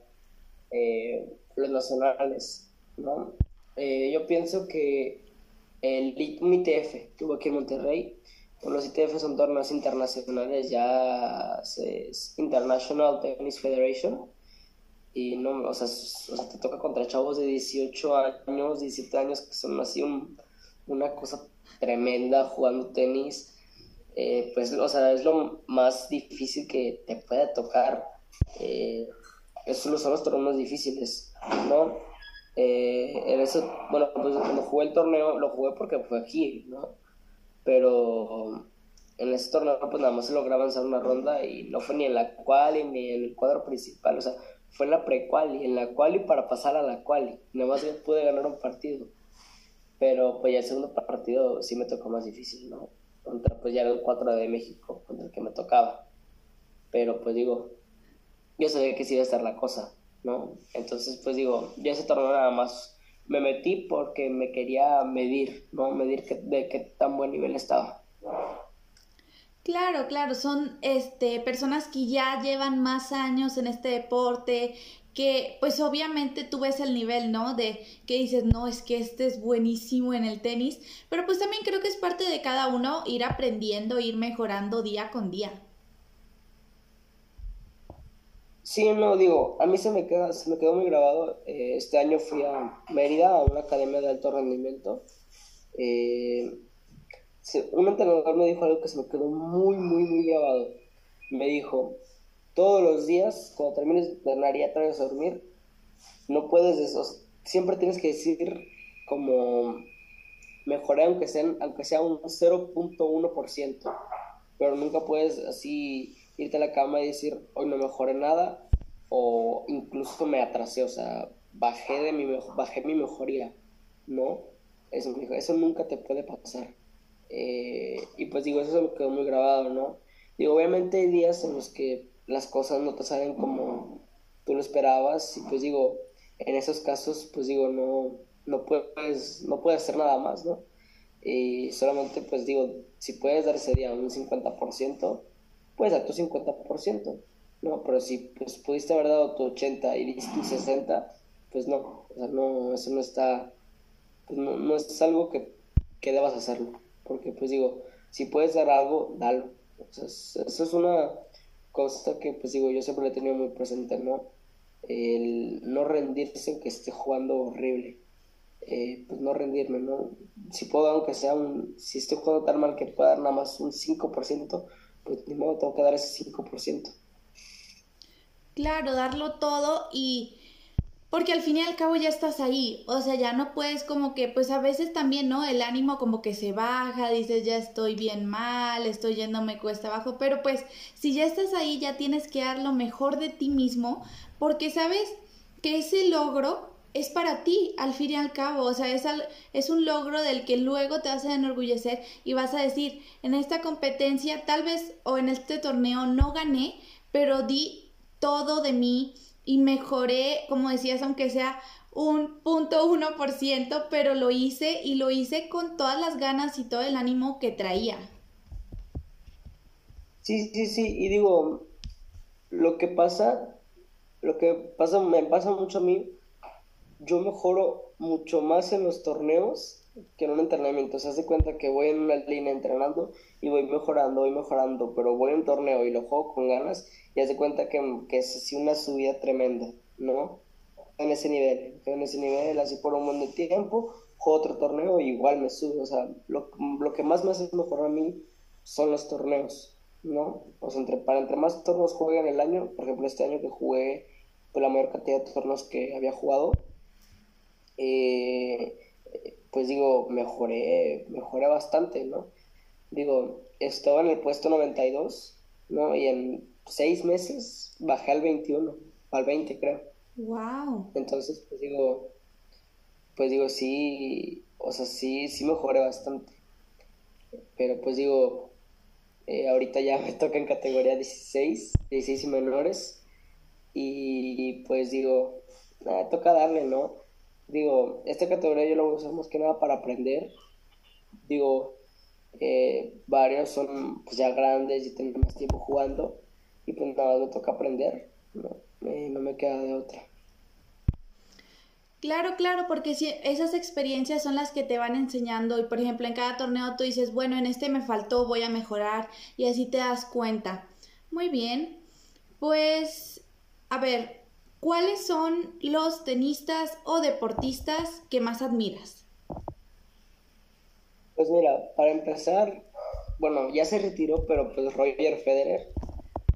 eh, 0.71 1.33
los 1.55 1.69
nacionales, 1.69 2.69
¿no? 2.97 3.31
Eh, 3.77 4.11
yo 4.11 4.27
pienso 4.27 4.67
que 4.67 5.21
el 5.81 6.37
un 6.41 6.53
ITF 6.53 7.15
que 7.15 7.23
hubo 7.23 7.35
aquí 7.35 7.47
en 7.47 7.55
Monterrey, 7.55 8.19
los 8.73 8.85
ITF 8.85 9.19
son 9.19 9.37
torneos 9.37 9.71
internacionales, 9.71 10.69
ya 10.69 11.61
es 11.63 12.33
International 12.37 13.19
Tennis 13.21 13.59
Federation, 13.59 14.29
y 15.13 15.35
no, 15.35 15.67
o 15.67 15.73
sea, 15.73 15.87
te 16.51 16.59
toca 16.59 16.77
contra 16.77 17.07
chavos 17.07 17.37
de 17.37 17.45
18 17.45 18.15
años, 18.47 18.79
17 18.79 19.17
años, 19.17 19.41
que 19.41 19.53
son 19.53 19.79
así 19.79 20.03
una 20.85 21.15
cosa 21.15 21.47
tremenda 21.79 22.45
jugando 22.45 22.87
tenis, 22.87 23.55
eh, 24.15 24.51
pues, 24.53 24.73
o 24.73 24.89
sea, 24.89 25.11
es 25.11 25.23
lo 25.23 25.63
más 25.67 26.09
difícil 26.09 26.67
que 26.67 27.03
te 27.05 27.17
puede 27.17 27.47
tocar. 27.53 28.03
Eh, 28.59 29.07
esos 29.65 30.01
son 30.01 30.11
los 30.11 30.23
torneos 30.23 30.57
difíciles, 30.57 31.33
¿no? 31.69 31.97
Eh, 32.55 33.21
en 33.27 33.39
eso, 33.39 33.71
bueno, 33.91 34.09
pues 34.15 34.35
cuando 34.35 34.63
jugué 34.63 34.87
el 34.87 34.93
torneo, 34.93 35.37
lo 35.37 35.49
jugué 35.49 35.73
porque 35.77 35.99
fue 35.99 36.19
aquí, 36.19 36.65
¿no? 36.67 36.95
Pero 37.67 38.65
en 39.17 39.33
ese 39.33 39.51
torneo, 39.51 39.77
pues 39.89 40.01
nada 40.01 40.13
más 40.13 40.27
se 40.27 40.33
logró 40.33 40.55
avanzar 40.55 40.85
una 40.85 41.01
ronda 41.01 41.43
y 41.43 41.63
no 41.65 41.81
fue 41.81 41.95
ni 41.95 42.05
en 42.05 42.13
la 42.13 42.33
quali 42.33 42.85
ni 42.85 43.09
en 43.09 43.25
el 43.25 43.35
cuadro 43.35 43.65
principal, 43.65 44.17
o 44.17 44.21
sea, 44.21 44.31
fue 44.69 44.85
en 44.85 44.91
la 44.91 45.03
pre-quali, 45.03 45.65
en 45.65 45.75
la 45.75 45.93
quali 45.93 46.19
para 46.19 46.47
pasar 46.47 46.77
a 46.77 46.81
la 46.81 47.03
quali, 47.03 47.37
nada 47.51 47.71
más 47.71 47.83
pude 48.05 48.23
ganar 48.23 48.45
un 48.45 48.57
partido. 48.57 49.07
Pero 49.99 50.39
pues 50.39 50.53
ya 50.53 50.59
el 50.59 50.63
segundo 50.65 50.93
partido 50.93 51.61
sí 51.61 51.75
me 51.75 51.83
tocó 51.83 52.07
más 52.07 52.23
difícil, 52.23 52.69
¿no? 52.69 52.87
contra 53.21 53.59
pues 53.59 53.73
ya 53.73 53.81
era 53.81 53.89
el 53.89 53.99
4 53.99 54.33
de 54.37 54.47
México, 54.47 55.03
contra 55.05 55.25
el 55.25 55.31
que 55.33 55.41
me 55.41 55.51
tocaba. 55.51 56.07
Pero 56.89 57.19
pues 57.19 57.35
digo, 57.35 57.71
yo 58.57 58.69
sabía 58.69 58.95
que 58.95 59.03
sí 59.03 59.15
iba 59.15 59.23
a 59.23 59.25
estar 59.25 59.41
la 59.41 59.57
cosa, 59.57 59.93
¿no? 60.23 60.53
Entonces 60.73 61.19
pues 61.21 61.35
digo, 61.35 61.73
yo 61.75 61.91
ese 61.91 62.03
torneo 62.03 62.31
nada 62.31 62.49
más 62.49 62.96
me 63.27 63.39
metí 63.39 63.87
porque 63.89 64.29
me 64.29 64.51
quería 64.51 65.03
medir, 65.03 65.67
¿no? 65.71 65.91
Medir 65.91 66.23
de 66.23 66.69
qué 66.69 66.79
tan 66.97 67.17
buen 67.17 67.31
nivel 67.31 67.55
estaba. 67.55 68.03
Claro, 69.63 70.07
claro, 70.07 70.33
son 70.33 70.77
este 70.81 71.41
personas 71.41 71.89
que 71.89 72.07
ya 72.07 72.41
llevan 72.41 72.81
más 72.81 73.11
años 73.11 73.57
en 73.57 73.67
este 73.67 73.89
deporte, 73.89 74.75
que 75.13 75.57
pues 75.59 75.81
obviamente 75.81 76.45
tú 76.45 76.61
ves 76.61 76.79
el 76.79 76.93
nivel, 76.93 77.33
¿no? 77.33 77.53
De 77.53 77.85
que 78.05 78.17
dices, 78.17 78.45
no, 78.45 78.67
es 78.67 78.81
que 78.81 78.97
este 78.97 79.25
es 79.27 79.41
buenísimo 79.41 80.13
en 80.13 80.23
el 80.23 80.41
tenis, 80.41 80.79
pero 81.09 81.25
pues 81.25 81.39
también 81.39 81.63
creo 81.65 81.81
que 81.81 81.89
es 81.89 81.97
parte 81.97 82.23
de 82.23 82.41
cada 82.41 82.67
uno 82.67 83.03
ir 83.05 83.25
aprendiendo, 83.25 83.99
ir 83.99 84.15
mejorando 84.15 84.83
día 84.83 85.11
con 85.11 85.31
día. 85.31 85.51
Sí, 88.69 88.83
no, 88.91 89.15
digo, 89.15 89.55
a 89.61 89.65
mí 89.65 89.77
se 89.77 89.91
me, 89.91 90.07
queda, 90.07 90.33
se 90.33 90.49
me 90.49 90.57
quedó 90.57 90.73
muy 90.73 90.87
grabado. 90.87 91.41
Eh, 91.45 91.77
este 91.77 91.97
año 91.99 92.19
fui 92.19 92.43
a 92.43 92.83
Mérida, 92.89 93.29
a 93.29 93.43
una 93.43 93.61
academia 93.61 94.01
de 94.01 94.09
alto 94.09 94.29
rendimiento. 94.29 95.03
Eh, 95.77 96.53
un 97.71 97.87
entrenador 97.87 98.35
me 98.35 98.45
dijo 98.45 98.65
algo 98.65 98.81
que 98.81 98.89
se 98.89 98.97
me 98.97 99.07
quedó 99.07 99.29
muy, 99.29 99.77
muy, 99.77 100.03
muy 100.03 100.25
grabado. 100.25 100.67
Me 101.31 101.47
dijo, 101.47 101.95
todos 102.55 102.83
los 102.83 103.07
días, 103.07 103.53
cuando 103.55 103.75
termines 103.75 104.07
de 104.07 104.13
entrenar 104.15 104.53
y 104.57 104.59
ya 104.59 104.73
a 104.75 105.03
dormir, 105.05 105.49
no 106.27 106.49
puedes, 106.49 106.77
eso, 106.77 107.05
siempre 107.45 107.77
tienes 107.77 108.01
que 108.01 108.09
decir 108.09 108.67
como 109.07 109.77
mejoré 110.65 111.05
aunque 111.05 111.29
sea, 111.29 111.55
aunque 111.61 111.85
sea 111.85 112.01
un 112.01 112.19
0.1%, 112.19 113.97
pero 114.57 114.75
nunca 114.75 115.05
puedes 115.05 115.39
así 115.39 116.16
irte 116.37 116.57
a 116.57 116.59
la 116.59 116.71
cama 116.71 117.01
y 117.01 117.07
decir, 117.07 117.39
hoy 117.53 117.67
no 117.67 117.77
mejoré 117.77 118.13
nada, 118.13 118.67
o 119.09 119.65
incluso 119.67 120.25
me 120.25 120.41
atrasé, 120.41 120.83
o 120.83 120.87
sea, 120.87 121.29
bajé, 121.53 122.01
de 122.01 122.11
mi, 122.13 122.25
bajé 122.55 122.81
mi 122.81 122.95
mejoría, 122.95 123.53
¿no? 124.05 124.41
Eso, 124.91 125.15
eso 125.31 125.53
nunca 125.53 125.87
te 125.87 125.97
puede 125.97 126.23
pasar. 126.23 126.73
Eh, 127.29 128.01
y 128.17 128.27
pues 128.27 128.43
digo, 128.43 128.61
eso 128.61 128.81
me 128.81 128.93
quedó 128.93 129.09
muy 129.09 129.25
grabado, 129.25 129.69
¿no? 129.69 129.97
Digo, 130.37 130.55
obviamente 130.55 130.97
hay 130.97 131.07
días 131.07 131.43
en 131.43 131.53
los 131.53 131.69
que 131.69 132.09
las 132.27 132.47
cosas 132.47 132.81
no 132.81 132.95
te 132.95 133.03
salen 133.03 133.35
como 133.35 134.01
tú 134.45 134.53
lo 134.53 134.61
esperabas 134.61 135.35
y 135.37 135.41
pues 135.49 135.61
digo, 135.61 135.97
en 136.39 136.55
esos 136.55 136.79
casos 136.81 137.29
pues 137.33 137.47
digo, 137.47 137.69
no, 137.69 138.19
no 138.45 138.65
puedes, 138.65 139.43
no 139.43 139.61
puedes 139.61 139.81
hacer 139.81 139.97
nada 139.97 140.19
más, 140.19 140.45
¿no? 140.45 140.63
Y 141.21 141.71
solamente 141.71 142.21
pues 142.21 142.45
digo, 142.45 142.69
si 142.99 143.13
puedes 143.13 143.45
dar 143.45 143.55
ese 143.55 143.73
día 143.73 143.91
un 143.93 144.09
50%, 144.09 145.21
puedes 145.77 145.93
dar 145.93 146.05
tu 146.05 146.11
50%, 146.11 147.21
¿no? 147.61 147.83
Pero 147.83 148.01
si 148.01 148.17
pues 148.37 148.57
pudiste 148.57 148.93
haber 148.93 149.07
dado 149.07 149.35
tu 149.35 149.43
80 149.43 149.95
y 149.95 150.13
diste 150.13 150.35
tu 150.35 150.43
60, 150.43 151.13
pues 151.51 151.67
no, 151.67 152.07
o 152.09 152.13
sea, 152.15 152.27
no, 152.27 152.73
eso 152.73 152.89
no 152.89 152.99
está, 152.99 153.53
pues 154.25 154.37
no, 154.37 154.57
no 154.57 154.75
es 154.75 155.01
algo 155.01 155.29
que, 155.29 155.53
que 156.01 156.11
debas 156.11 156.33
hacerlo, 156.33 156.73
porque 157.03 157.31
pues 157.31 157.51
digo, 157.51 157.83
si 158.09 158.25
puedes 158.25 158.55
dar 158.55 158.69
algo, 158.69 159.15
dalo. 159.17 159.51
O 159.77 159.85
sea, 159.91 160.05
eso 160.05 160.63
es 160.63 160.73
una 160.73 161.11
cosa 161.71 162.17
que 162.17 162.33
pues 162.33 162.53
digo 162.53 162.71
yo 162.71 162.81
siempre 162.81 163.05
le 163.05 163.11
he 163.11 163.13
tenido 163.13 163.35
muy 163.35 163.49
presente, 163.49 163.99
¿no? 163.99 164.23
El 164.87 165.61
no 165.63 165.83
rendirse 165.83 166.51
aunque 166.51 166.69
esté 166.69 166.91
jugando 166.91 167.37
horrible. 167.37 167.99
Eh, 168.61 169.05
pues 169.07 169.21
no 169.21 169.33
rendirme, 169.33 169.79
¿no? 169.79 170.11
Si 170.51 170.65
puedo, 170.65 170.87
aunque 170.87 171.13
sea 171.13 171.33
un, 171.33 171.75
si 171.77 171.99
estoy 171.99 172.17
jugando 172.17 172.43
tan 172.43 172.59
mal 172.59 172.75
que 172.75 172.85
pueda 172.85 173.11
dar 173.11 173.19
nada 173.19 173.31
más 173.31 173.59
un 173.61 173.71
5%, 173.71 174.65
pues 175.07 175.27
ni 175.27 175.35
modo, 175.35 175.57
tengo 175.57 175.75
que 175.75 175.81
dar 175.81 175.93
ese 175.93 176.25
5%. 176.25 176.93
Claro, 178.53 178.93
darlo 178.93 179.35
todo 179.35 179.87
y 179.93 180.37
porque 181.09 181.31
al 181.31 181.41
fin 181.41 181.57
y 181.57 181.61
al 181.61 181.77
cabo 181.77 181.95
ya 181.95 182.09
estás 182.09 182.41
ahí, 182.41 182.83
o 182.85 183.01
sea, 183.01 183.15
ya 183.15 183.31
no 183.31 183.53
puedes 183.53 183.83
como 183.83 184.13
que, 184.13 184.27
pues 184.27 184.51
a 184.51 184.59
veces 184.59 184.91
también, 184.91 185.29
¿no? 185.29 185.45
El 185.45 185.61
ánimo 185.61 185.97
como 185.97 186.21
que 186.21 186.35
se 186.35 186.51
baja, 186.51 187.09
dices, 187.09 187.45
ya 187.45 187.55
estoy 187.55 187.95
bien 187.95 188.25
mal, 188.25 188.85
estoy 188.85 189.15
yéndome 189.15 189.57
cuesta 189.59 189.87
abajo, 189.87 190.17
pero 190.19 190.41
pues 190.41 190.65
si 190.95 191.13
ya 191.13 191.25
estás 191.25 191.53
ahí, 191.53 191.79
ya 191.79 191.95
tienes 191.95 192.27
que 192.27 192.43
dar 192.43 192.59
lo 192.59 192.73
mejor 192.73 193.19
de 193.19 193.29
ti 193.29 193.49
mismo, 193.49 194.03
porque 194.37 194.69
sabes 194.69 195.07
que 195.61 195.77
ese 195.77 196.09
logro 196.09 196.76
es 196.93 197.09
para 197.09 197.43
ti, 197.43 197.73
al 197.77 197.93
fin 197.93 198.11
y 198.11 198.15
al 198.15 198.33
cabo, 198.33 198.63
o 198.63 198.73
sea, 198.73 198.87
es, 198.89 199.03
es 199.53 199.69
un 199.69 199.85
logro 199.85 200.21
del 200.21 200.45
que 200.45 200.57
luego 200.57 201.01
te 201.01 201.09
vas 201.09 201.25
a 201.25 201.35
enorgullecer 201.35 202.01
y 202.23 202.33
vas 202.33 202.53
a 202.53 202.61
decir, 202.61 203.01
en 203.23 203.33
esta 203.33 203.61
competencia 203.61 204.45
tal 204.45 204.63
vez 204.63 204.95
o 205.03 205.17
en 205.17 205.29
este 205.29 205.57
torneo 205.57 206.05
no 206.05 206.33
gané, 206.33 206.75
pero 207.11 207.43
di 207.43 207.91
todo 208.19 208.61
de 208.61 208.73
mí, 208.73 209.13
y 209.47 209.59
mejoré, 209.59 210.41
como 210.49 210.69
decías, 210.69 211.01
aunque 211.01 211.29
sea 211.29 211.59
un 211.93 212.41
punto 212.41 212.85
uno 212.91 213.15
por 213.15 213.31
ciento, 213.31 213.85
pero 213.89 214.13
lo 214.13 214.29
hice 214.29 214.81
y 214.83 214.95
lo 214.95 215.09
hice 215.09 215.47
con 215.47 215.77
todas 215.77 215.99
las 215.99 216.17
ganas 216.17 216.59
y 216.59 216.65
todo 216.65 216.81
el 216.81 216.97
ánimo 216.97 217.39
que 217.39 217.51
traía. 217.51 217.97
Sí, 220.21 220.51
sí, 220.53 220.67
sí, 220.67 220.97
y 220.99 221.07
digo, 221.07 221.65
lo 222.49 222.77
que 222.77 222.89
pasa, 222.89 223.55
lo 224.21 224.37
que 224.37 224.53
pasa, 224.53 224.99
me 224.99 225.23
pasa 225.23 225.51
mucho 225.51 225.77
a 225.77 225.81
mí, 225.81 226.11
yo 226.99 227.19
mejoro 227.19 227.93
mucho 227.97 228.41
más 228.41 228.73
en 228.73 228.83
los 228.83 229.03
torneos 229.03 229.83
que 230.17 230.25
en 230.25 230.31
un 230.31 230.39
entrenamiento. 230.39 230.99
Se 230.99 231.09
hace 231.09 231.25
cuenta 231.25 231.57
que 231.57 231.69
voy 231.69 231.89
en 231.89 232.01
una 232.01 232.15
línea 232.15 232.51
entrenando 232.51 233.11
y 233.41 233.49
voy 233.49 233.63
mejorando, 233.63 234.21
voy 234.21 234.31
mejorando, 234.31 234.93
pero 234.95 235.15
voy 235.15 235.31
en 235.31 235.39
un 235.39 235.45
torneo 235.45 235.85
y 235.85 235.91
lo 235.91 236.03
juego 236.03 236.33
con 236.33 236.47
ganas 236.47 236.87
y 237.15 237.21
hace 237.21 237.35
cuenta 237.35 237.69
que, 237.69 237.79
que 238.09 238.19
es 238.19 238.35
así 238.35 238.55
una 238.55 238.75
subida 238.75 239.19
tremenda, 239.19 239.71
¿no? 239.97 240.39
En 240.97 241.11
ese 241.11 241.29
nivel, 241.29 241.81
en 241.85 242.01
ese 242.01 242.19
nivel, 242.19 242.59
así 242.59 242.77
por 242.77 242.93
un 242.93 243.05
buen 243.05 243.19
de 243.19 243.27
tiempo, 243.27 243.93
juego 244.17 244.39
otro 244.39 244.57
torneo 244.57 244.99
y 244.99 245.09
igual 245.09 245.39
me 245.39 245.49
subo. 245.49 245.81
O 245.81 245.85
sea, 245.85 246.09
lo, 246.27 246.51
lo 246.79 246.93
que 246.93 247.03
más 247.03 247.23
me 247.23 247.31
hace 247.31 247.49
mejorar 247.53 247.87
a 247.87 247.89
mí 247.89 248.23
son 248.63 248.91
los 248.91 249.07
torneos, 249.07 249.77
¿no? 250.03 250.43
O 250.59 250.69
sea, 250.69 250.81
entre, 250.81 250.97
para 250.97 251.19
entre 251.19 251.37
más 251.37 251.63
torneos 251.63 251.93
juegue 251.93 252.19
en 252.19 252.27
el 252.27 252.39
año, 252.39 252.71
por 252.75 252.85
ejemplo, 252.85 253.07
este 253.07 253.23
año 253.23 253.41
que 253.41 253.49
jugué 253.49 254.07
pues, 254.51 254.61
la 254.61 254.69
mayor 254.69 254.91
cantidad 254.91 255.23
de 255.23 255.31
torneos 255.31 255.63
que 255.63 255.95
había 255.95 256.11
jugado, 256.11 256.51
eh, 257.77 258.77
pues 259.51 259.67
digo, 259.67 260.07
mejoré, 260.09 261.05
mejoré 261.09 261.47
bastante, 261.47 262.03
¿no? 262.03 262.27
Digo, 262.91 263.41
estaba 263.59 264.01
en 264.01 264.07
el 264.07 264.19
puesto 264.19 264.49
92, 264.49 265.37
¿no? 265.69 265.95
Y 265.95 266.07
en 266.07 266.49
seis 266.65 267.05
meses 267.05 267.75
bajé 267.79 268.11
al 268.11 268.21
21, 268.21 268.75
al 269.11 269.25
20 269.25 269.59
creo. 269.59 269.81
Wow. 270.15 270.91
Entonces, 270.95 271.45
pues 271.47 271.61
digo, 271.61 272.09
pues 273.15 273.31
digo, 273.31 273.49
sí, 273.49 274.45
o 274.57 274.71
sea, 274.71 274.85
sí, 274.85 275.27
sí 275.27 275.45
mejoré 275.45 275.79
bastante. 275.79 276.33
Pero 277.57 277.81
pues 277.81 277.97
digo, 277.97 278.51
eh, 279.27 279.49
ahorita 279.49 279.79
ya 279.81 279.97
me 280.05 280.13
toca 280.13 280.37
en 280.37 280.45
categoría 280.45 280.95
16, 280.95 281.73
16 281.89 282.23
y 282.23 282.27
menores. 282.27 283.03
y 283.73 284.63
pues 284.63 284.89
digo, 284.91 285.43
nada, 285.85 286.09
toca 286.09 286.33
darle, 286.33 286.63
¿no? 286.63 287.06
Digo, 287.47 288.01
esta 288.05 288.27
categoría 288.27 288.67
yo 288.67 288.75
la 288.75 288.83
voy 288.83 289.29
que 289.29 289.39
nada 289.39 289.59
para 289.59 289.75
aprender. 289.75 290.31
Digo, 291.27 291.77
eh, 292.39 292.93
varios 293.07 293.49
son 293.49 294.03
pues, 294.03 294.17
ya 294.17 294.31
grandes 294.31 294.85
y 294.85 294.95
tienen 294.95 295.19
más 295.21 295.35
tiempo 295.35 295.59
jugando 295.59 296.19
y 296.65 296.73
pues 296.73 296.95
nada, 296.95 297.17
me 297.17 297.27
toca 297.27 297.53
aprender, 297.53 298.09
no, 298.33 298.57
no 298.81 299.19
me 299.21 299.37
queda 299.37 299.57
de 299.61 299.73
otra. 299.73 300.01
Claro, 301.99 302.35
claro, 302.37 302.65
porque 302.67 302.93
si 302.93 303.09
esas 303.23 303.55
experiencias 303.55 304.21
son 304.21 304.35
las 304.35 304.51
que 304.51 304.63
te 304.63 304.77
van 304.77 304.95
enseñando 304.95 305.57
y 305.57 305.63
por 305.63 305.79
ejemplo 305.79 306.05
en 306.05 306.13
cada 306.13 306.37
torneo 306.37 306.75
tú 306.77 306.83
dices, 306.83 307.11
bueno, 307.11 307.37
en 307.37 307.47
este 307.47 307.69
me 307.69 307.81
faltó, 307.81 308.27
voy 308.27 308.43
a 308.43 308.49
mejorar 308.49 309.09
y 309.35 309.47
así 309.47 309.65
te 309.65 309.77
das 309.77 310.05
cuenta. 310.05 310.67
Muy 311.09 311.29
bien, 311.29 311.79
pues 312.39 313.25
a 313.69 313.79
ver, 313.79 314.16
¿cuáles 314.59 315.05
son 315.05 315.57
los 315.61 316.03
tenistas 316.03 316.77
o 316.83 316.99
deportistas 316.99 318.03
que 318.09 318.21
más 318.21 318.41
admiras? 318.41 319.05
Pues 321.15 321.29
mira, 321.29 321.73
para 321.75 321.91
empezar, 321.91 322.63
bueno, 323.19 323.49
ya 323.49 323.65
se 323.65 323.79
retiró, 323.79 324.25
pero 324.27 324.53
pues 324.53 324.73
Roger 324.73 325.17
Federer, 325.17 325.73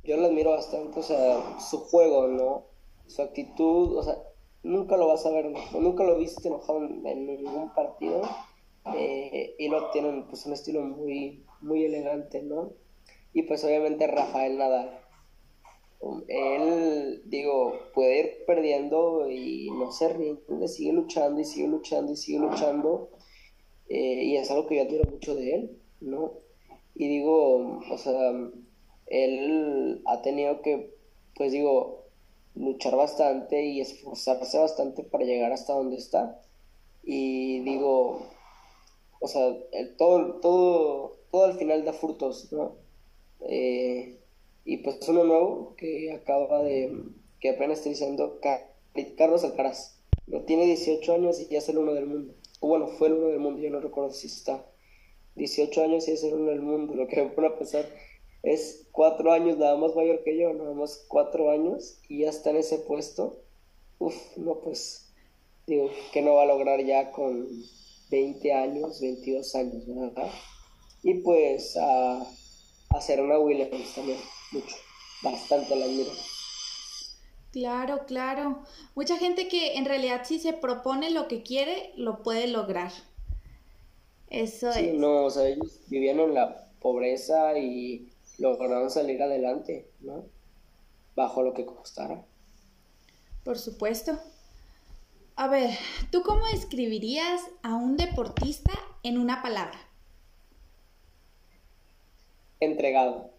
yo 0.03 0.17
lo 0.17 0.27
admiro 0.27 0.51
bastante, 0.51 0.99
o 0.99 1.03
sea, 1.03 1.59
su 1.59 1.79
juego, 1.81 2.27
¿no? 2.27 2.65
Su 3.07 3.21
actitud, 3.21 3.97
o 3.97 4.03
sea, 4.03 4.17
nunca 4.63 4.97
lo 4.97 5.07
vas 5.07 5.25
a 5.25 5.29
ver, 5.29 5.51
nunca 5.79 6.03
lo 6.03 6.17
viste 6.17 6.47
enojado 6.47 6.83
en, 6.83 7.25
ningún 7.25 7.73
partido, 7.73 8.21
eh, 8.95 9.55
y 9.59 9.67
lo 9.67 9.91
tienen 9.91 10.27
pues 10.27 10.45
un 10.47 10.53
estilo 10.53 10.81
muy, 10.81 11.45
muy 11.61 11.85
elegante, 11.85 12.41
¿no? 12.41 12.71
Y 13.33 13.43
pues 13.43 13.63
obviamente 13.63 14.07
Rafael 14.07 14.57
Nadal. 14.57 15.00
Él, 16.27 17.21
digo, 17.25 17.79
puede 17.93 18.19
ir 18.19 18.45
perdiendo 18.45 19.29
y 19.29 19.69
no 19.71 19.91
se 19.91 20.09
rinde, 20.09 20.67
sigue 20.67 20.93
luchando 20.93 21.41
y 21.41 21.45
sigue 21.45 21.67
luchando 21.67 22.11
y 22.11 22.15
sigue 22.15 22.39
luchando. 22.39 23.09
Eh, 23.89 24.23
y 24.23 24.37
es 24.37 24.49
algo 24.49 24.67
que 24.67 24.77
yo 24.77 24.83
admiro 24.83 25.03
mucho 25.11 25.35
de 25.35 25.55
él, 25.55 25.81
¿no? 25.99 26.33
Y 26.95 27.07
digo, 27.07 27.79
o 27.89 27.97
sea, 27.97 28.31
él 29.07 30.01
ha 30.05 30.21
tenido 30.21 30.61
que, 30.61 30.95
pues 31.35 31.51
digo, 31.51 32.05
luchar 32.55 32.95
bastante 32.95 33.63
y 33.65 33.81
esforzarse 33.81 34.57
bastante 34.57 35.03
para 35.03 35.25
llegar 35.25 35.51
hasta 35.51 35.73
donde 35.73 35.97
está. 35.97 36.41
Y 37.03 37.59
digo, 37.61 38.27
o 39.19 39.27
sea, 39.27 39.55
todo, 39.97 40.39
todo, 40.39 41.17
todo 41.31 41.45
al 41.45 41.57
final 41.57 41.85
da 41.85 41.93
frutos, 41.93 42.51
¿no? 42.51 42.75
Eh, 43.41 44.20
y 44.63 44.77
pues 44.77 44.97
uno 45.07 45.23
nuevo 45.23 45.75
que 45.75 46.11
acaba 46.11 46.63
de, 46.63 47.03
que 47.39 47.49
apenas 47.49 47.79
está 47.79 47.89
diciendo 47.89 48.39
Carlos 49.17 49.43
Alcaraz. 49.43 49.97
No 50.27 50.41
tiene 50.43 50.65
18 50.65 51.13
años 51.13 51.39
y 51.39 51.47
ya 51.47 51.57
es 51.57 51.69
el 51.69 51.79
uno 51.79 51.93
del 51.93 52.05
mundo. 52.05 52.35
O 52.59 52.67
bueno, 52.67 52.87
fue 52.87 53.07
el 53.07 53.15
uno 53.15 53.27
del 53.27 53.39
mundo, 53.39 53.61
yo 53.61 53.69
no 53.71 53.79
recuerdo 53.79 54.11
si 54.11 54.27
está. 54.27 54.65
18 55.35 55.83
años 55.83 56.07
y 56.07 56.11
es 56.11 56.23
el 56.23 56.35
uno 56.35 56.51
del 56.51 56.61
mundo. 56.61 56.93
Lo 56.93 57.07
que 57.07 57.23
me 57.23 57.29
pone 57.31 57.47
a 57.47 57.57
pensar 57.57 57.85
es 58.43 58.87
cuatro 58.91 59.31
años 59.31 59.57
nada 59.57 59.75
más 59.77 59.95
mayor 59.95 60.23
que 60.23 60.37
yo, 60.37 60.53
nada 60.53 60.73
más 60.73 61.05
cuatro 61.07 61.49
años 61.49 61.99
y 62.07 62.19
ya 62.19 62.29
está 62.29 62.51
en 62.51 62.57
ese 62.57 62.77
puesto. 62.79 63.41
Uf, 63.97 64.15
no, 64.37 64.59
pues 64.61 65.11
digo, 65.65 65.89
que 66.13 66.21
no 66.21 66.35
va 66.35 66.43
a 66.43 66.47
lograr 66.47 66.83
ya 66.83 67.11
con 67.11 67.47
20 68.11 68.53
años, 68.53 69.01
22 69.01 69.55
años, 69.55 69.83
¿verdad? 69.87 70.29
Y 71.01 71.15
pues 71.15 71.75
a, 71.77 72.21
a 72.89 73.01
Serena 73.01 73.39
Williams 73.39 73.95
también 73.95 74.17
mucho, 74.51 74.75
bastante 75.21 75.75
la 75.75 75.85
admiro. 75.85 76.11
Claro, 77.51 78.05
claro. 78.05 78.63
Mucha 78.95 79.17
gente 79.17 79.47
que 79.47 79.75
en 79.75 79.85
realidad 79.85 80.21
si 80.25 80.39
se 80.39 80.53
propone 80.53 81.11
lo 81.11 81.27
que 81.27 81.43
quiere, 81.43 81.91
lo 81.95 82.23
puede 82.23 82.47
lograr. 82.47 82.91
Eso 84.29 84.71
sí, 84.71 84.93
No, 84.93 85.25
o 85.25 85.29
sea, 85.29 85.47
ellos 85.47 85.79
vivían 85.87 86.19
en 86.19 86.33
la 86.33 86.69
pobreza 86.79 87.57
y 87.57 88.09
lograron 88.37 88.89
salir 88.89 89.21
adelante, 89.21 89.89
¿no? 89.99 90.23
Bajo 91.15 91.43
lo 91.43 91.53
que 91.53 91.65
costara. 91.65 92.23
Por 93.43 93.57
supuesto. 93.57 94.17
A 95.35 95.47
ver, 95.47 95.71
¿tú 96.11 96.23
cómo 96.23 96.47
escribirías 96.47 97.41
a 97.63 97.75
un 97.75 97.97
deportista 97.97 98.71
en 99.03 99.17
una 99.17 99.41
palabra? 99.41 99.79
Entregado 102.61 103.30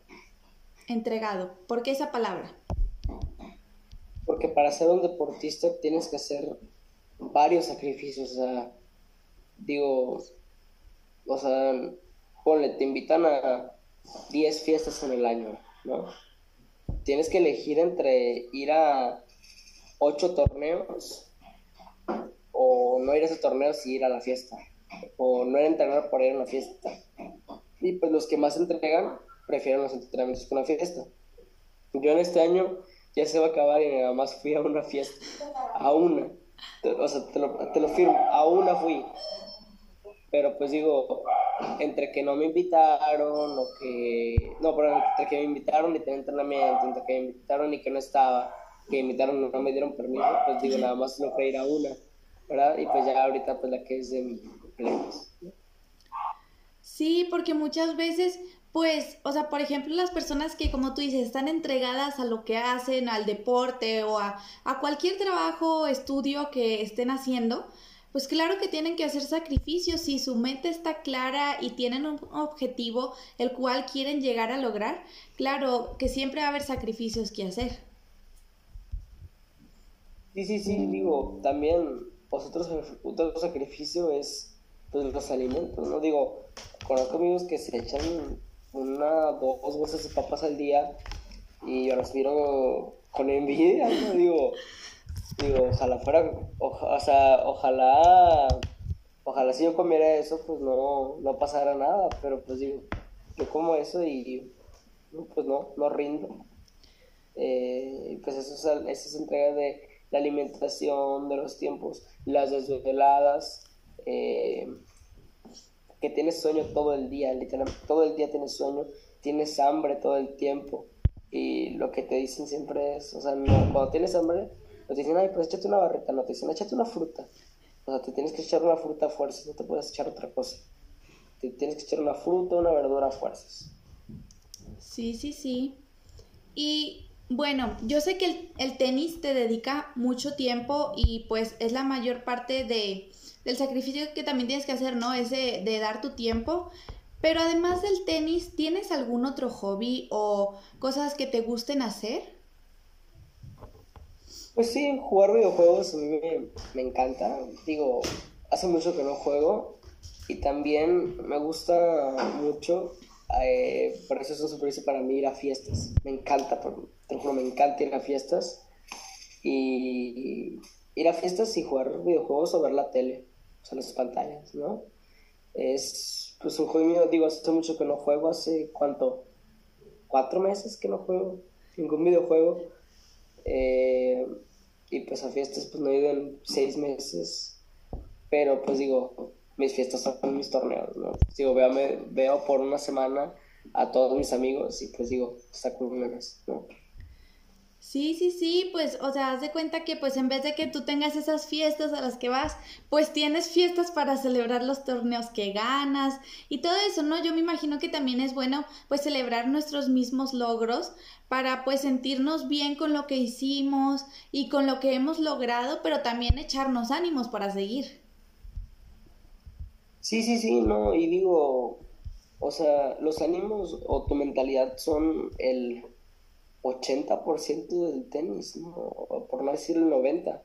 entregado. 0.88 1.55
¿Por 1.66 1.83
qué 1.83 1.90
esa 1.90 2.11
palabra? 2.11 2.57
Porque 4.27 4.49
para 4.49 4.73
ser 4.73 4.88
un 4.88 5.03
deportista 5.03 5.68
tienes 5.81 6.09
que 6.09 6.16
hacer 6.16 6.59
varios 7.18 7.66
sacrificios. 7.66 8.33
O 8.33 8.35
sea, 8.35 8.73
digo, 9.59 10.23
o 11.27 11.38
sea, 11.38 11.73
ponle, 12.45 12.71
te 12.71 12.85
invitan 12.85 13.25
a 13.27 13.73
10 14.31 14.62
fiestas 14.62 15.03
en 15.03 15.12
el 15.12 15.27
año, 15.27 15.59
¿no? 15.85 16.07
Tienes 17.05 17.29
que 17.29 17.38
elegir 17.38 17.79
entre 17.79 18.47
ir 18.53 18.71
a 18.71 19.25
8 19.99 20.35
torneos 20.35 21.31
o 22.53 22.99
no 23.01 23.14
ir 23.14 23.23
a 23.23 23.27
esos 23.27 23.40
torneos 23.40 23.85
y 23.87 23.97
ir 23.97 24.05
a 24.05 24.09
la 24.09 24.21
fiesta. 24.21 24.57
O 25.16 25.45
no 25.45 25.59
ir 25.59 25.64
a 25.64 25.68
entrenar 25.68 26.11
por 26.11 26.23
ir 26.23 26.33
a 26.33 26.37
una 26.37 26.47
fiesta. 26.47 26.90
Y 27.81 27.92
pues 27.95 28.12
los 28.12 28.27
que 28.29 28.37
más 28.37 28.57
entregan 28.57 29.18
prefiero 29.46 29.83
los 29.83 29.92
entrenamientos 29.92 30.46
que 30.48 30.55
una 30.55 30.64
fiesta. 30.64 31.05
Yo 31.94 32.11
en 32.11 32.18
este 32.18 32.40
año 32.40 32.78
ya 33.14 33.26
se 33.26 33.38
va 33.38 33.46
a 33.46 33.50
acabar 33.50 33.83
y 33.83 33.96
nada 33.96 34.12
más 34.14 34.40
fui 34.40 34.55
a 34.55 34.61
una 34.61 34.83
fiesta, 34.83 35.14
a 35.74 35.92
una. 35.92 36.31
O 36.98 37.09
sea, 37.09 37.26
te 37.33 37.38
lo, 37.38 37.59
te 37.72 37.81
lo 37.81 37.88
firmo, 37.88 38.16
a 38.31 38.46
una 38.46 38.76
fui. 38.76 39.05
Pero 40.31 40.57
pues 40.57 40.70
digo, 40.70 41.24
entre 41.78 42.11
que 42.12 42.22
no 42.22 42.35
me 42.37 42.46
invitaron 42.46 43.59
o 43.59 43.66
que... 43.78 44.57
No, 44.61 44.74
pero 44.74 44.96
entre 44.96 45.26
que 45.28 45.37
me 45.37 45.44
invitaron 45.44 45.94
y 45.94 46.00
tenía 46.00 46.20
entrenamiento, 46.20 46.87
entre 46.87 47.02
que 47.07 47.12
me 47.12 47.26
invitaron 47.26 47.74
y 47.74 47.83
que 47.83 47.90
no 47.90 47.98
estaba, 47.98 48.55
que 48.88 48.96
me 48.96 49.11
invitaron 49.11 49.52
no 49.52 49.62
me 49.62 49.72
dieron 49.72 49.94
permiso, 49.94 50.24
pues 50.46 50.62
digo, 50.62 50.78
nada 50.78 50.94
más 50.94 51.20
no 51.20 51.31
fue 51.33 51.48
ir 51.48 51.59
a 51.59 51.64
una, 51.64 51.90
¿verdad? 52.48 52.78
Y 52.78 52.87
pues 52.87 53.05
ya 53.05 53.24
ahorita 53.24 53.61
pues 53.61 53.72
la 53.72 53.85
que 53.85 53.98
es 53.98 54.11
de 54.11 54.22
mi 54.22 54.38
cumpleaños. 54.38 55.33
Sí, 56.81 57.26
porque 57.31 57.55
muchas 57.55 57.96
veces 57.96 58.40
pues, 58.72 59.18
o 59.22 59.32
sea, 59.32 59.50
por 59.50 59.61
ejemplo, 59.61 59.94
las 59.94 60.11
personas 60.11 60.56
que, 60.56 60.70
como 60.70 60.94
tú 60.94 61.02
dices, 61.02 61.26
están 61.26 61.46
entregadas 61.46 62.18
a 62.18 62.24
lo 62.24 62.44
que 62.44 62.56
hacen, 62.56 63.11
al 63.11 63.26
deporte 63.26 64.02
o 64.02 64.18
a, 64.18 64.40
cualquier 64.80 65.18
trabajo 65.18 65.82
o 65.82 65.87
estudio 65.87 66.50
que 66.50 66.80
estén 66.82 67.11
haciendo, 67.11 67.66
pues 68.12 68.28
claro 68.28 68.58
que 68.58 68.68
tienen 68.68 68.96
que 68.96 69.04
hacer 69.04 69.22
sacrificios 69.22 70.00
si 70.00 70.18
su 70.18 70.37
mente 70.37 70.68
está 70.68 71.02
clara 71.02 71.58
y 71.61 71.70
tienen 71.70 72.06
un 72.06 72.18
objetivo 72.32 73.14
el 73.38 73.52
cual 73.52 73.85
quieren 73.87 74.22
llegar 74.22 74.50
a 74.50 74.58
lograr, 74.58 75.02
claro 75.37 75.96
que 75.98 76.08
siempre 76.08 76.40
va 76.40 76.46
a 76.46 76.50
haber 76.50 76.62
sacrificios 76.62 77.30
que 77.30 77.44
hacer. 77.44 77.78
Sí, 80.35 80.46
sí, 80.46 80.58
sí, 80.61 80.87
digo, 80.87 81.40
también 81.42 82.06
vosotros 82.30 82.68
otro 83.02 83.38
sacrificio 83.38 84.11
es 84.11 84.56
pues 84.90 85.12
los 85.12 85.30
alimentos, 85.30 85.88
¿no? 85.88 86.00
Digo, 86.00 86.46
conozco 86.87 87.16
amigos 87.16 87.44
que 87.44 87.58
se 87.58 87.76
echan 87.76 88.40
una, 88.72 89.32
dos 89.32 89.76
bolsas 89.76 90.02
de 90.02 90.14
papas 90.14 90.42
al 90.42 90.56
día 90.56 90.96
y 91.64 91.88
yo 91.88 91.96
los 91.96 92.14
miro 92.14 92.94
con 93.11 93.30
envidia. 93.30 93.88
Digo, 94.14 94.52
digo, 95.38 95.68
ojalá 95.70 95.98
fuera, 96.00 96.32
o, 96.58 97.00
sea, 97.00 97.42
ojalá, 97.44 98.48
ojalá 99.24 99.52
si 99.52 99.64
yo 99.64 99.74
comiera 99.74 100.16
eso, 100.16 100.40
pues 100.46 100.61
no, 100.61 101.16
no 101.20 101.38
pasara 101.38 101.74
nada, 101.74 102.08
pero 102.20 102.42
pues 102.42 102.58
digo, 102.58 102.82
yo 103.37 103.48
como 103.50 103.74
eso 103.76 104.04
y 104.04 104.52
pues 105.35 105.46
no, 105.46 105.68
no 105.76 105.88
rindo. 105.88 106.44
Eh, 107.35 108.20
pues 108.22 108.37
eso 108.37 108.54
es, 108.54 108.88
eso 108.88 109.08
es 109.08 109.14
entrega 109.14 109.54
de 109.54 109.80
la 110.11 110.18
alimentación, 110.18 111.28
de 111.28 111.37
los 111.37 111.58
tiempos, 111.58 112.02
las 112.26 112.50
desveladas, 112.50 113.64
eh, 114.04 114.68
que 116.02 116.10
tienes 116.10 116.42
sueño 116.42 116.64
todo 116.74 116.92
el 116.94 117.08
día, 117.08 117.32
literalmente 117.32 117.86
todo 117.86 118.02
el 118.02 118.16
día 118.16 118.28
tienes 118.28 118.56
sueño, 118.56 118.86
tienes 119.20 119.58
hambre 119.60 119.94
todo 119.96 120.16
el 120.16 120.34
tiempo 120.34 120.86
y 121.30 121.70
lo 121.70 121.92
que 121.92 122.02
te 122.02 122.16
dicen 122.16 122.48
siempre 122.48 122.96
es, 122.96 123.14
o 123.14 123.20
sea, 123.20 123.32
cuando 123.72 123.88
tienes 123.90 124.14
hambre, 124.16 124.50
te 124.88 124.94
dicen, 124.96 125.16
ay, 125.16 125.30
pues 125.32 125.46
échate 125.46 125.68
una 125.68 125.78
barrita, 125.78 126.12
no 126.12 126.24
te 126.24 126.32
dicen, 126.32 126.50
échate 126.50 126.74
una 126.74 126.84
fruta, 126.84 127.26
o 127.84 127.92
sea, 127.92 128.02
te 128.02 128.10
tienes 128.10 128.32
que 128.32 128.42
echar 128.42 128.62
una 128.64 128.76
fruta 128.76 129.06
a 129.06 129.10
fuerzas, 129.10 129.46
no 129.46 129.54
te 129.54 129.62
puedes 129.62 129.90
echar 129.90 130.08
otra 130.08 130.28
cosa, 130.34 130.56
te 131.40 131.50
tienes 131.50 131.76
que 131.76 131.82
echar 131.84 132.00
una 132.00 132.14
fruta, 132.14 132.56
una 132.56 132.72
verdura 132.72 133.06
a 133.06 133.12
fuerzas. 133.12 133.70
Sí, 134.78 135.14
sí, 135.14 135.32
sí. 135.32 135.78
Y 136.56 137.12
bueno, 137.28 137.76
yo 137.82 138.00
sé 138.00 138.18
que 138.18 138.52
el, 138.58 138.76
tenis 138.76 139.20
te 139.20 139.35
dedica 139.35 139.92
mucho 139.94 140.35
tiempo 140.35 140.92
y 140.96 141.26
pues 141.28 141.54
es 141.61 141.72
la 141.72 141.82
mayor 141.82 142.24
parte 142.24 142.64
de 142.64 143.11
del 143.44 143.56
sacrificio 143.56 144.02
que 144.14 144.22
también 144.22 144.46
tienes 144.46 144.66
que 144.66 144.72
hacer, 144.72 144.94
¿no? 144.94 145.12
Ese 145.14 145.62
de 145.64 145.78
dar 145.80 146.00
tu 146.00 146.11
tiempo. 146.11 146.70
Pero 147.20 147.40
además 147.40 147.82
del 147.82 148.04
tenis, 148.04 148.54
¿tienes 148.56 148.90
algún 148.90 149.24
otro 149.26 149.48
hobby 149.48 150.08
o 150.11 150.58
cosas 150.78 151.14
que 151.14 151.26
te 151.26 151.40
gusten 151.40 151.80
hacer? 151.82 152.22
Pues 154.54 154.72
sí, 154.72 154.98
jugar 155.00 155.32
videojuegos 155.32 155.94
a 155.94 155.96
mí 155.98 156.20
me, 156.74 156.82
encanta. 156.82 157.38
Digo, 157.64 158.00
hace 158.50 158.66
mucho 158.66 158.96
que 158.96 159.02
no 159.02 159.14
juego 159.14 159.78
y 160.28 160.40
también 160.40 161.26
me 161.26 161.38
gusta 161.38 162.35
mucho, 162.40 162.92
eh, 163.40 164.05
por 164.09 164.21
eso 164.21 164.33
es 164.33 164.40
un 164.40 164.49
sorpresa 164.49 164.83
para 164.85 165.01
mí 165.01 165.18
ir 165.18 165.27
a 165.27 165.35
fiestas. 165.35 165.95
Me 166.05 166.11
encanta, 166.11 166.61
te 166.61 167.14
lo 167.14 167.21
juro, 167.21 167.35
me 167.35 167.42
encanta 167.42 167.83
ir 167.83 167.95
a 167.95 168.01
fiestas 168.01 168.66
y 169.42 170.61
ir 170.95 171.09
a 171.09 171.14
fiestas 171.14 171.57
y 171.57 171.62
jugar 171.62 172.03
videojuegos 172.05 172.55
o 172.55 172.62
ver 172.62 172.73
la 172.73 172.90
tele, 172.90 173.27
o 173.62 173.64
sea, 173.64 173.77
las 173.77 173.92
pantallas, 173.92 174.55
¿no? 174.55 174.85
Es 175.55 176.37
pues 176.40 176.59
un 176.59 176.66
juego 176.66 176.87
mío, 176.87 177.07
digo, 177.11 177.27
hace 177.27 177.51
mucho 177.51 177.79
que 177.79 177.85
no 177.85 177.97
juego, 177.97 178.29
hace 178.29 178.71
cuánto, 178.73 179.25
cuatro 180.09 180.40
meses 180.40 180.77
que 180.77 180.88
no 180.88 180.99
juego 180.99 181.40
ningún 181.77 182.05
videojuego. 182.05 182.62
Eh, 183.45 184.27
y 184.90 185.01
pues 185.01 185.25
a 185.25 185.31
fiestas 185.31 185.66
pues 185.66 185.83
no 185.83 185.90
he 185.90 185.99
ido 185.99 186.11
en 186.11 186.40
seis 186.45 186.77
meses. 186.77 187.61
Pero 188.31 188.62
pues 188.62 188.79
digo, 188.79 189.33
mis 189.56 189.74
fiestas 189.74 190.02
son 190.02 190.36
mis 190.36 190.50
torneos, 190.50 190.96
¿no? 190.96 191.12
Digo, 191.36 191.54
veo, 191.54 191.70
veo 192.10 192.44
por 192.44 192.60
una 192.60 192.78
semana 192.78 193.34
a 193.74 193.90
todos 193.90 194.16
mis 194.16 194.32
amigos 194.32 194.82
y 194.82 194.88
pues 194.88 195.08
digo, 195.08 195.36
está 195.52 195.76
con 195.76 195.98
menos, 195.98 196.42
¿no? 196.46 196.66
Sí, 197.82 198.14
sí, 198.14 198.30
sí, 198.30 198.68
pues, 198.70 198.96
o 199.00 199.12
sea, 199.12 199.32
haz 199.32 199.40
de 199.40 199.50
cuenta 199.50 199.82
que 199.82 199.96
pues 199.96 200.16
en 200.16 200.28
vez 200.28 200.44
de 200.44 200.54
que 200.54 200.68
tú 200.68 200.82
tengas 200.84 201.16
esas 201.16 201.46
fiestas 201.46 201.92
a 201.92 202.00
las 202.00 202.16
que 202.16 202.28
vas, 202.28 202.56
pues 202.88 203.12
tienes 203.12 203.48
fiestas 203.48 203.90
para 203.90 204.16
celebrar 204.16 204.62
los 204.62 204.84
torneos 204.84 205.30
que 205.30 205.52
ganas 205.52 206.20
y 206.48 206.58
todo 206.58 206.74
eso, 206.88 207.02
¿no? 207.02 207.20
Yo 207.24 207.34
me 207.34 207.40
imagino 207.40 207.80
que 207.80 207.88
también 207.88 208.20
es 208.20 208.34
bueno 208.34 208.64
pues 208.86 209.00
celebrar 209.00 209.48
nuestros 209.48 209.88
mismos 209.88 210.32
logros 210.32 210.92
para 211.26 211.64
pues 211.64 211.80
sentirnos 211.80 212.46
bien 212.48 212.76
con 212.76 212.92
lo 212.92 213.08
que 213.08 213.16
hicimos 213.16 214.04
y 214.30 214.48
con 214.48 214.68
lo 214.68 214.78
que 214.78 214.94
hemos 214.94 215.18
logrado, 215.18 215.80
pero 215.82 216.02
también 216.02 216.38
echarnos 216.38 216.92
ánimos 216.92 217.28
para 217.28 217.50
seguir. 217.50 218.01
Sí, 220.02 220.24
sí, 220.24 220.38
sí, 220.38 220.60
no, 220.60 220.96
y 220.96 221.06
digo, 221.06 221.78
o 222.40 222.50
sea, 222.50 222.98
los 223.00 223.22
ánimos 223.22 223.80
o 223.86 224.04
tu 224.04 224.16
mentalidad 224.16 224.76
son 224.76 225.30
el 225.38 225.84
80% 226.62 227.68
del 227.68 228.10
tenis, 228.10 228.58
por 229.30 229.44
no 229.44 229.52
decir 229.52 229.76
el 229.76 229.84
90%. 229.84 230.40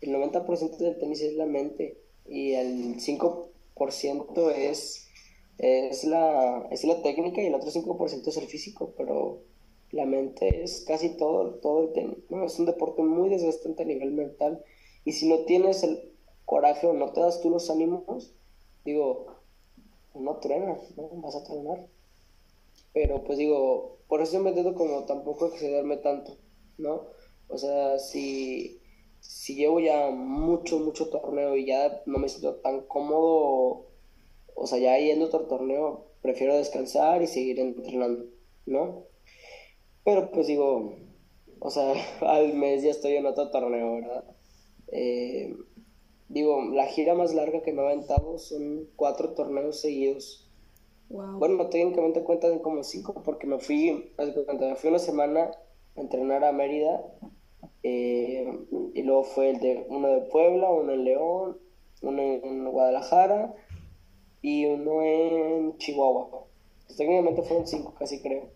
El 0.00 0.10
90% 0.14 0.76
del 0.78 0.98
tenis 0.98 1.20
es 1.20 1.34
la 1.34 1.44
mente 1.44 1.98
y 2.26 2.52
el 2.52 2.96
5% 2.96 4.52
es, 4.56 5.06
es, 5.58 6.04
la, 6.04 6.66
es 6.70 6.84
la 6.84 7.02
técnica 7.02 7.42
y 7.42 7.46
el 7.46 7.54
otro 7.54 7.70
5% 7.70 8.26
es 8.26 8.36
el 8.38 8.46
físico, 8.46 8.94
pero 8.96 9.42
la 9.92 10.06
mente 10.06 10.62
es 10.62 10.82
casi 10.86 11.10
todo, 11.10 11.56
todo 11.56 11.82
el 11.84 11.92
tenis. 11.92 12.18
¿no? 12.30 12.46
Es 12.46 12.58
un 12.58 12.64
deporte 12.64 13.02
muy 13.02 13.28
desgastante 13.28 13.82
a 13.82 13.86
nivel 13.86 14.12
mental 14.12 14.64
y 15.04 15.12
si 15.12 15.28
no 15.28 15.40
tienes 15.40 15.82
el 15.82 16.10
coraje 16.46 16.86
o 16.86 16.94
no 16.94 17.12
te 17.12 17.20
das 17.20 17.42
tú 17.42 17.50
los 17.50 17.68
ánimos, 17.68 18.34
digo, 18.84 19.26
no 20.14 20.36
truenas, 20.36 20.96
no 20.96 21.08
vas 21.14 21.36
a 21.36 21.44
tronar. 21.44 21.86
Pero 22.92 23.24
pues 23.24 23.38
digo, 23.38 23.98
por 24.08 24.20
eso 24.20 24.38
me 24.40 24.50
intento 24.50 24.74
como 24.74 25.04
tampoco 25.04 25.46
excederme 25.46 25.96
tanto, 25.96 26.36
¿no? 26.78 27.08
O 27.48 27.58
sea, 27.58 27.98
si, 27.98 28.80
si 29.20 29.54
llevo 29.56 29.80
ya 29.80 30.10
mucho, 30.10 30.78
mucho 30.78 31.08
torneo 31.08 31.56
y 31.56 31.66
ya 31.66 32.02
no 32.06 32.18
me 32.18 32.28
siento 32.28 32.56
tan 32.56 32.82
cómodo, 32.82 33.86
o 34.54 34.66
sea, 34.66 34.78
ya 34.78 34.98
yendo 34.98 35.26
a 35.26 35.28
otro 35.28 35.46
torneo, 35.46 36.06
prefiero 36.22 36.56
descansar 36.56 37.22
y 37.22 37.26
seguir 37.26 37.58
entrenando, 37.60 38.26
¿no? 38.66 39.04
Pero 40.04 40.30
pues 40.30 40.46
digo, 40.46 40.96
o 41.60 41.70
sea, 41.70 41.94
al 42.20 42.54
mes 42.54 42.82
ya 42.82 42.90
estoy 42.90 43.16
en 43.16 43.26
otro 43.26 43.50
torneo, 43.50 43.94
¿verdad? 43.94 44.24
Eh, 44.88 45.56
digo, 46.28 46.62
la 46.72 46.86
gira 46.86 47.14
más 47.14 47.34
larga 47.34 47.62
que 47.62 47.72
me 47.72 47.82
ha 47.82 47.86
aventado 47.86 48.38
son 48.38 48.88
cuatro 48.96 49.34
torneos 49.34 49.80
seguidos 49.80 50.44
bueno, 51.08 51.68
técnicamente 51.68 52.22
cuentan 52.22 52.58
como 52.58 52.82
cinco 52.82 53.22
porque 53.24 53.46
me 53.46 53.58
fui, 53.58 54.12
me 54.18 54.76
fui 54.76 54.90
una 54.90 54.98
semana 54.98 55.50
a 55.96 56.00
entrenar 56.00 56.44
a 56.44 56.52
Mérida 56.52 57.04
eh, 57.82 58.46
y 58.94 59.02
luego 59.02 59.24
fue 59.24 59.50
el 59.50 59.60
de 59.60 59.86
uno 59.88 60.08
de 60.08 60.22
Puebla, 60.22 60.70
uno 60.70 60.92
en 60.92 61.04
León, 61.04 61.58
uno 62.02 62.22
en 62.22 62.70
Guadalajara 62.70 63.54
y 64.42 64.66
uno 64.66 65.02
en 65.02 65.76
Chihuahua. 65.76 66.46
Pues, 66.86 66.96
técnicamente 66.96 67.42
fueron 67.42 67.66
cinco 67.66 67.94
casi 67.98 68.20
creo. 68.20 68.48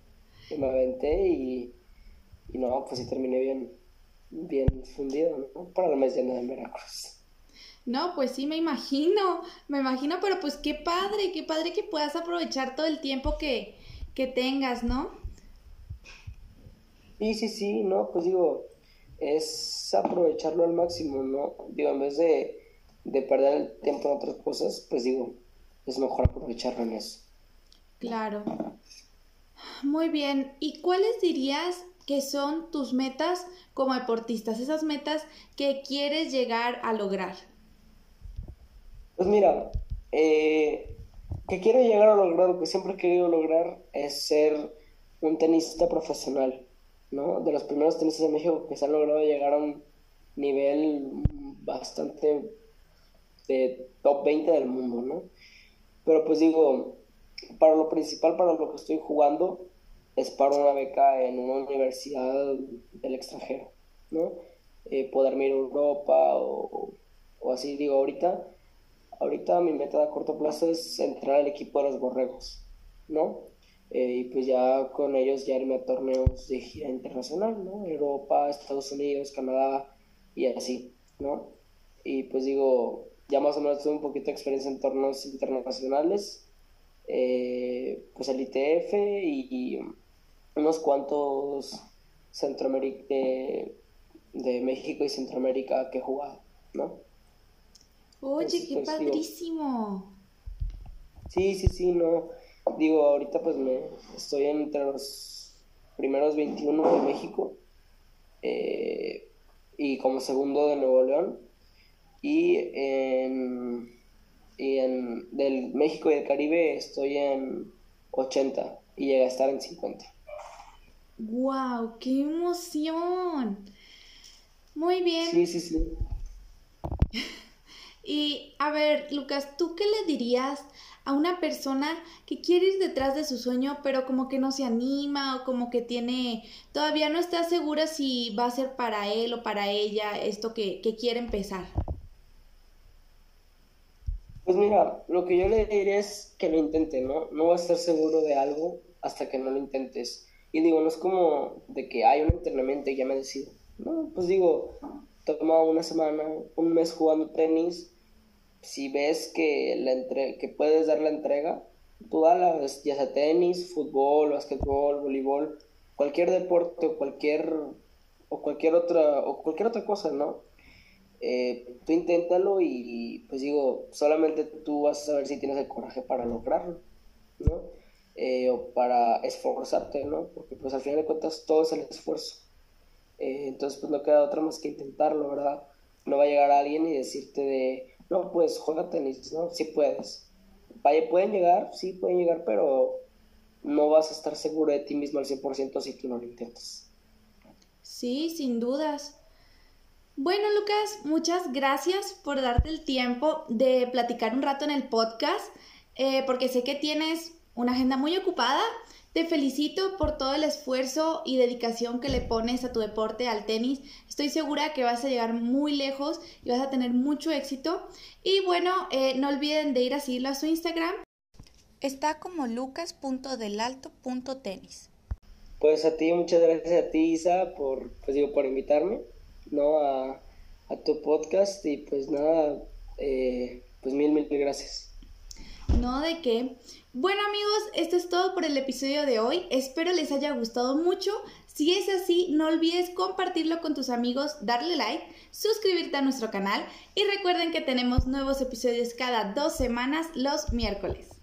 Y 0.51 0.57
me 0.57 0.69
aventé 0.69 1.29
y, 1.29 1.75
y 2.53 2.59
no, 2.59 2.85
pues 2.87 3.01
sí 3.01 3.09
terminé 3.09 3.39
bien, 3.41 3.73
bien 4.31 4.85
fundido, 4.97 5.51
¿no? 5.55 5.65
Para 5.75 5.89
el 5.91 5.97
mes 5.97 6.15
de 6.15 6.23
en 6.23 6.49
Veracruz. 6.49 7.18
No, 7.89 8.15
pues 8.15 8.33
sí, 8.33 8.47
me 8.47 8.59
imagino, 8.59 9.41
me 9.67 9.79
imagino, 9.79 10.17
pero 10.21 10.41
pues 10.41 10.59
qué 10.59 10.75
padre, 10.75 11.33
qué 11.33 11.43
padre 11.43 11.73
que 11.73 11.83
puedas 11.83 12.17
aprovechar 12.17 12.77
todo 12.77 12.85
el 12.85 13.01
tiempo 13.01 13.39
que, 13.39 13.79
que 14.13 14.27
tengas, 14.27 14.83
¿no? 14.85 15.09
Sí, 17.19 17.33
sí, 17.33 17.49
sí, 17.49 17.83
no, 17.85 18.11
pues 18.13 18.27
digo, 18.27 18.67
es 19.17 19.95
aprovecharlo 19.95 20.65
al 20.65 20.75
máximo, 20.75 21.23
¿no? 21.23 21.55
Digo, 21.71 21.89
en 21.89 22.01
vez 22.01 22.19
de, 22.19 22.61
de 23.05 23.23
perder 23.23 23.55
el 23.55 23.81
tiempo 23.81 24.11
en 24.11 24.17
otras 24.19 24.37
cosas, 24.45 24.87
pues 24.91 25.05
digo, 25.05 25.37
es 25.87 25.99
mejor 25.99 26.29
aprovecharlo 26.29 26.83
en 26.83 26.93
eso. 26.93 27.21
Claro. 28.01 28.45
Muy 29.83 30.11
bien, 30.11 30.53
¿y 30.61 30.83
cuáles 30.83 31.23
dirías 31.23 31.87
que 32.07 32.21
son 32.21 32.71
tus 32.71 32.93
metas 32.93 33.47
como 33.73 33.95
deportistas, 33.95 34.61
esas 34.61 34.83
metas 34.83 35.25
que 35.57 35.81
quieres 35.89 36.31
llegar 36.33 36.83
a 36.83 36.93
lograr? 36.93 37.35
Pues 39.19 39.29
mira, 39.29 39.73
eh, 40.13 40.95
que 41.49 41.59
quiero 41.59 41.81
llegar 41.81 42.09
a 42.09 42.15
lograr, 42.15 42.51
lo 42.51 42.61
que 42.61 42.67
siempre 42.67 42.93
he 42.93 42.97
querido 42.97 43.27
lograr, 43.27 43.83
es 43.93 44.29
ser 44.29 44.73
un 45.21 45.39
tenista 45.39 45.89
profesional, 45.89 46.65
¿no? 47.11 47.41
De 47.41 47.51
los 47.51 47.65
primeros 47.65 47.99
tenistas 47.99 48.29
de 48.29 48.33
México 48.33 48.69
que 48.69 48.77
se 48.77 48.85
han 48.85 48.93
logrado 48.93 49.19
llegar 49.19 49.55
a 49.55 49.57
un 49.57 49.83
nivel 50.37 51.25
bastante 51.65 52.49
de 53.49 53.91
top 54.03 54.25
20 54.25 54.53
del 54.53 54.67
mundo, 54.67 55.03
¿no? 55.03 55.23
Pero 56.05 56.25
pues 56.25 56.39
digo, 56.39 56.99
para 57.59 57.75
lo 57.75 57.89
principal, 57.89 58.37
para 58.37 58.53
lo 58.53 58.71
que 58.71 58.77
estoy 58.77 59.01
jugando, 59.03 59.67
es 60.15 60.31
para 60.31 60.55
una 60.55 60.75
beca 60.75 61.25
en 61.25 61.41
una 61.41 61.67
universidad 61.67 62.55
del 62.93 63.15
extranjero, 63.17 63.73
¿no? 64.13 64.31
Eh, 64.85 65.11
poderme 65.11 65.47
ir 65.47 65.55
a 65.55 65.57
Europa 65.57 66.37
o, 66.37 66.93
o 67.41 67.53
así, 67.53 67.77
digo, 67.77 67.97
ahorita 67.97 68.47
ahorita 69.21 69.61
mi 69.61 69.73
meta 69.73 70.03
a 70.03 70.11
corto 70.11 70.39
plazo 70.39 70.71
es 70.71 70.99
entrar 70.99 71.41
al 71.41 71.47
equipo 71.47 71.83
de 71.83 71.91
los 71.91 72.01
borregos, 72.01 72.65
¿no? 73.09 73.49
Eh, 73.91 74.17
y 74.17 74.25
pues 74.25 74.47
ya 74.47 74.91
con 74.93 75.17
ellos 75.17 75.47
ya 75.47 75.57
irme 75.57 75.77
a 75.77 75.85
torneos 75.85 76.49
de 76.49 76.61
gira 76.61 76.89
internacional, 76.89 77.65
¿no? 77.65 77.87
Europa, 77.87 78.51
Estados 78.51 78.93
Unidos, 78.93 79.33
Canadá 79.33 79.97
y 80.35 80.47
así, 80.47 80.95
¿no? 81.19 81.53
Y 82.05 82.25
pues 82.25 82.45
digo, 82.45 83.09
ya 83.29 83.41
más 83.41 83.57
o 83.57 83.61
menos 83.61 83.83
tuve 83.83 83.95
un 83.95 84.03
poquito 84.03 84.27
de 84.27 84.33
experiencia 84.33 84.71
en 84.71 84.81
torneos 84.81 85.25
internacionales, 85.27 86.49
eh, 87.07 88.05
pues 88.15 88.29
el 88.29 88.41
ITF 88.41 88.93
y, 88.95 89.81
unos 90.55 90.81
cuantos 90.81 91.85
Centroamérica 92.33 93.05
de, 93.09 93.77
de 94.33 94.61
México 94.61 95.05
y 95.05 95.09
Centroamérica 95.09 95.89
que 95.91 95.99
he 95.99 96.01
jugado, 96.01 96.43
¿no? 96.75 97.08
Oye, 98.21 98.67
qué 98.69 98.83
padrísimo. 98.85 100.13
Sí, 101.29 101.55
sí, 101.55 101.69
sí, 101.69 101.93
no. 101.93 102.31
Digo, 102.79 103.05
ahorita 103.05 103.41
pues 103.43 103.57
me 103.57 103.81
estoy 104.17 104.45
entre 104.47 104.85
los 104.85 105.55
primeros 105.97 106.37
21 106.37 106.95
de 106.95 107.03
México 107.03 107.55
eh, 108.43 109.29
y 109.77 109.99
como 109.99 110.21
segundo 110.21 110.69
de 110.69 110.77
Nuevo 110.77 111.05
León. 111.05 111.39
Y 112.21 112.57
en, 112.75 113.93
y 114.57 114.79
en 114.79 115.37
del 115.37 115.73
México 115.75 116.11
y 116.11 116.15
el 116.15 116.27
Caribe 116.27 116.77
estoy 116.77 117.17
en 117.17 117.73
80 118.11 118.81
y 118.97 119.07
llega 119.07 119.25
a 119.25 119.29
estar 119.29 119.49
en 119.49 119.61
50. 119.61 120.05
¡Wow! 121.19 121.99
¡Qué 122.01 122.21
emoción! 122.23 123.65
Muy 124.75 125.03
bien. 125.03 125.31
Sí, 125.31 125.47
sí, 125.47 125.61
sí. 125.61 125.93
Y 128.11 128.55
a 128.59 128.71
ver, 128.71 129.13
Lucas, 129.13 129.59
¿tú 129.59 129.75
qué 129.75 129.85
le 129.85 130.11
dirías 130.11 130.65
a 131.05 131.13
una 131.13 131.41
persona 131.41 131.91
que 132.25 132.41
quiere 132.41 132.69
ir 132.69 132.79
detrás 132.79 133.15
de 133.15 133.23
su 133.23 133.37
sueño, 133.37 133.81
pero 133.83 134.07
como 134.07 134.31
que 134.31 134.39
no 134.39 134.51
se 134.51 134.65
anima 134.65 135.37
o 135.37 135.45
como 135.45 135.69
que 135.69 135.83
tiene, 135.83 136.43
todavía 136.73 137.11
no 137.11 137.19
está 137.19 137.45
segura 137.45 137.87
si 137.87 138.35
va 138.35 138.47
a 138.47 138.51
ser 138.51 138.77
para 138.77 139.13
él 139.13 139.35
o 139.35 139.43
para 139.43 139.69
ella 139.69 140.19
esto 140.19 140.55
que, 140.55 140.81
quiere 140.99 141.19
empezar? 141.19 141.67
Pues 144.47 144.57
mira, 144.57 145.05
lo 145.09 145.27
que 145.27 145.37
yo 145.37 145.47
le 145.51 145.67
diría 145.67 145.99
es 145.99 146.35
que 146.39 146.49
lo 146.49 146.57
intente, 146.57 147.03
¿no? 147.03 147.27
No 147.31 147.49
vas 147.49 147.61
a 147.61 147.75
estar 147.75 147.77
seguro 147.77 148.23
de 148.23 148.37
algo 148.37 148.81
hasta 149.03 149.29
que 149.29 149.37
no 149.37 149.51
lo 149.51 149.59
intentes. 149.59 150.27
Y 150.51 150.63
digo, 150.63 150.81
no 150.81 150.89
es 150.89 150.97
como 150.97 151.63
de 151.69 151.91
que 151.91 152.07
hay 152.07 152.23
un 152.23 152.33
entrenamiento 152.33 152.89
y 152.89 152.97
ya 152.97 153.05
me 153.05 153.17
decido. 153.17 153.53
No, 153.77 154.11
pues 154.15 154.29
digo, 154.29 154.79
toma 155.27 155.63
una 155.63 155.83
semana, 155.83 156.25
un 156.57 156.73
mes 156.73 156.95
jugando 156.95 157.29
tenis, 157.29 157.93
si 158.63 158.91
ves 158.91 159.31
que, 159.35 159.77
la 159.77 159.93
entre 159.93 160.39
que 160.39 160.49
puedes 160.49 160.87
dar 160.87 161.01
la 161.01 161.11
entrega, 161.11 161.65
tú 162.11 162.23
dala, 162.23 162.61
ya 162.85 162.95
sea 162.95 163.13
tenis, 163.13 163.73
fútbol, 163.75 164.31
básquetbol, 164.31 165.01
voleibol, 165.01 165.59
cualquier 165.97 166.31
deporte 166.31 166.87
o 166.87 166.99
cualquier 166.99 167.53
o 168.29 168.43
cualquier 168.43 168.75
otra 168.75 169.21
o 169.21 169.43
cualquier 169.43 169.69
otra 169.69 169.85
cosa, 169.85 170.13
¿no? 170.13 170.43
Eh, 171.21 171.67
tú 171.85 171.93
inténtalo 171.93 172.61
y 172.61 173.27
pues 173.29 173.41
digo, 173.41 173.87
solamente 173.91 174.45
tú 174.45 174.83
vas 174.83 175.03
a 175.03 175.07
saber 175.07 175.27
si 175.27 175.39
tienes 175.41 175.59
el 175.59 175.69
coraje 175.69 176.03
para 176.03 176.25
lograrlo, 176.25 176.81
¿no? 177.41 177.79
Eh, 178.21 178.51
o 178.51 178.75
para 178.75 179.19
esforzarte, 179.19 180.05
¿no? 180.05 180.27
Porque 180.35 180.57
pues 180.57 180.75
al 180.75 180.81
final 180.81 180.99
de 180.99 181.05
cuentas 181.05 181.45
todo 181.47 181.63
es 181.63 181.73
el 181.73 181.83
esfuerzo. 181.83 182.41
Eh, 183.19 183.47
entonces 183.47 183.79
pues 183.79 183.93
no 183.93 184.03
queda 184.03 184.25
otra 184.25 184.43
más 184.43 184.59
que 184.59 184.69
intentarlo, 184.69 185.29
¿verdad? 185.29 185.63
No 186.05 186.17
va 186.17 186.25
a 186.25 186.27
llegar 186.27 186.51
alguien 186.51 186.87
y 186.87 186.95
decirte 186.95 187.43
de, 187.43 187.95
no, 188.11 188.33
pues 188.33 188.59
juega 188.59 188.91
tenis, 188.91 189.33
¿no? 189.33 189.51
Sí 189.51 189.65
puedes. 189.65 190.31
Vaya, 190.83 191.09
pueden 191.09 191.33
llegar, 191.33 191.71
sí 191.75 191.93
pueden 191.95 192.19
llegar, 192.19 192.45
pero 192.45 192.95
no 193.63 193.89
vas 193.91 194.11
a 194.11 194.15
estar 194.15 194.37
seguro 194.37 194.73
de 194.73 194.81
ti 194.81 194.95
mismo 194.95 195.19
al 195.19 195.27
100% 195.27 195.81
si 195.81 195.95
tú 195.95 196.09
no 196.09 196.19
lo 196.19 196.25
intentas. 196.25 196.91
Sí, 197.83 198.31
sin 198.31 198.61
dudas. 198.61 199.19
Bueno, 200.17 200.45
Lucas, 200.59 200.99
muchas 201.05 201.53
gracias 201.53 202.15
por 202.25 202.41
darte 202.41 202.71
el 202.71 202.85
tiempo 202.85 203.45
de 203.49 203.89
platicar 203.93 204.35
un 204.35 204.43
rato 204.43 204.65
en 204.65 204.71
el 204.71 204.89
podcast, 204.89 205.55
eh, 205.95 206.23
porque 206.27 206.49
sé 206.49 206.65
que 206.65 206.75
tienes 206.75 207.35
una 207.55 207.73
agenda 207.73 207.97
muy 207.97 208.17
ocupada. 208.17 208.63
Te 209.13 209.27
felicito 209.27 209.97
por 209.97 210.19
todo 210.19 210.35
el 210.35 210.43
esfuerzo 210.45 211.23
y 211.25 211.37
dedicación 211.37 212.01
que 212.01 212.09
le 212.09 212.21
pones 212.21 212.65
a 212.65 212.73
tu 212.73 212.81
deporte, 212.81 213.29
al 213.29 213.47
tenis. 213.47 213.81
Estoy 214.09 214.29
segura 214.29 214.75
que 214.75 214.83
vas 214.85 215.05
a 215.05 215.09
llegar 215.09 215.35
muy 215.35 215.77
lejos 215.77 216.21
y 216.45 216.51
vas 216.51 216.61
a 216.61 216.71
tener 216.71 216.93
mucho 216.93 217.31
éxito. 217.31 217.89
Y 218.23 218.45
bueno, 218.45 218.73
eh, 218.91 219.15
no 219.17 219.29
olviden 219.29 219.75
de 219.75 219.83
ir 219.83 219.95
a 219.95 220.01
seguirlo 220.01 220.29
a 220.29 220.35
su 220.35 220.47
Instagram. 220.47 220.95
Está 221.81 222.19
como 222.19 222.47
lucas.delalto.tenis. 222.47 224.91
Pues 225.59 225.85
a 225.85 225.97
ti, 225.97 226.13
muchas 226.13 226.41
gracias 226.41 226.85
a 226.85 226.91
ti, 226.91 227.13
Isa, 227.13 227.55
por, 227.57 227.91
pues 228.05 228.15
digo, 228.15 228.33
por 228.33 228.47
invitarme. 228.47 229.01
¿no? 229.51 229.79
A, 229.79 230.21
tu 230.85 231.01
podcast 231.01 231.65
y 231.65 231.79
pues 231.79 232.11
nada, 232.11 232.63
eh, 232.99 233.63
pues 233.81 233.95
mil, 233.95 234.13
mil 234.13 234.27
gracias. 234.29 234.93
No, 235.81 236.01
de 236.01 236.21
qué. 236.21 236.57
Bueno 236.95 237.21
amigos, 237.29 237.63
esto 237.75 237.97
es 237.97 238.09
todo 238.09 238.35
por 238.35 238.47
el 238.47 238.57
episodio 238.57 239.05
de 239.05 239.21
hoy. 239.21 239.47
Espero 239.51 239.93
les 239.93 240.11
haya 240.11 240.33
gustado 240.33 240.75
mucho. 240.75 241.13
Si 241.47 241.75
es 241.75 241.87
así, 241.91 242.29
no 242.31 242.47
olvides 242.47 242.89
compartirlo 242.91 243.61
con 243.61 243.75
tus 243.75 243.91
amigos, 243.91 244.39
darle 244.41 244.75
like, 244.75 245.05
suscribirte 245.31 245.99
a 245.99 246.03
nuestro 246.03 246.31
canal 246.31 246.65
y 246.95 247.05
recuerden 247.05 247.53
que 247.53 247.61
tenemos 247.61 248.07
nuevos 248.07 248.41
episodios 248.41 248.95
cada 248.95 249.35
dos 249.35 249.55
semanas 249.55 250.07
los 250.15 250.55
miércoles. 250.55 251.18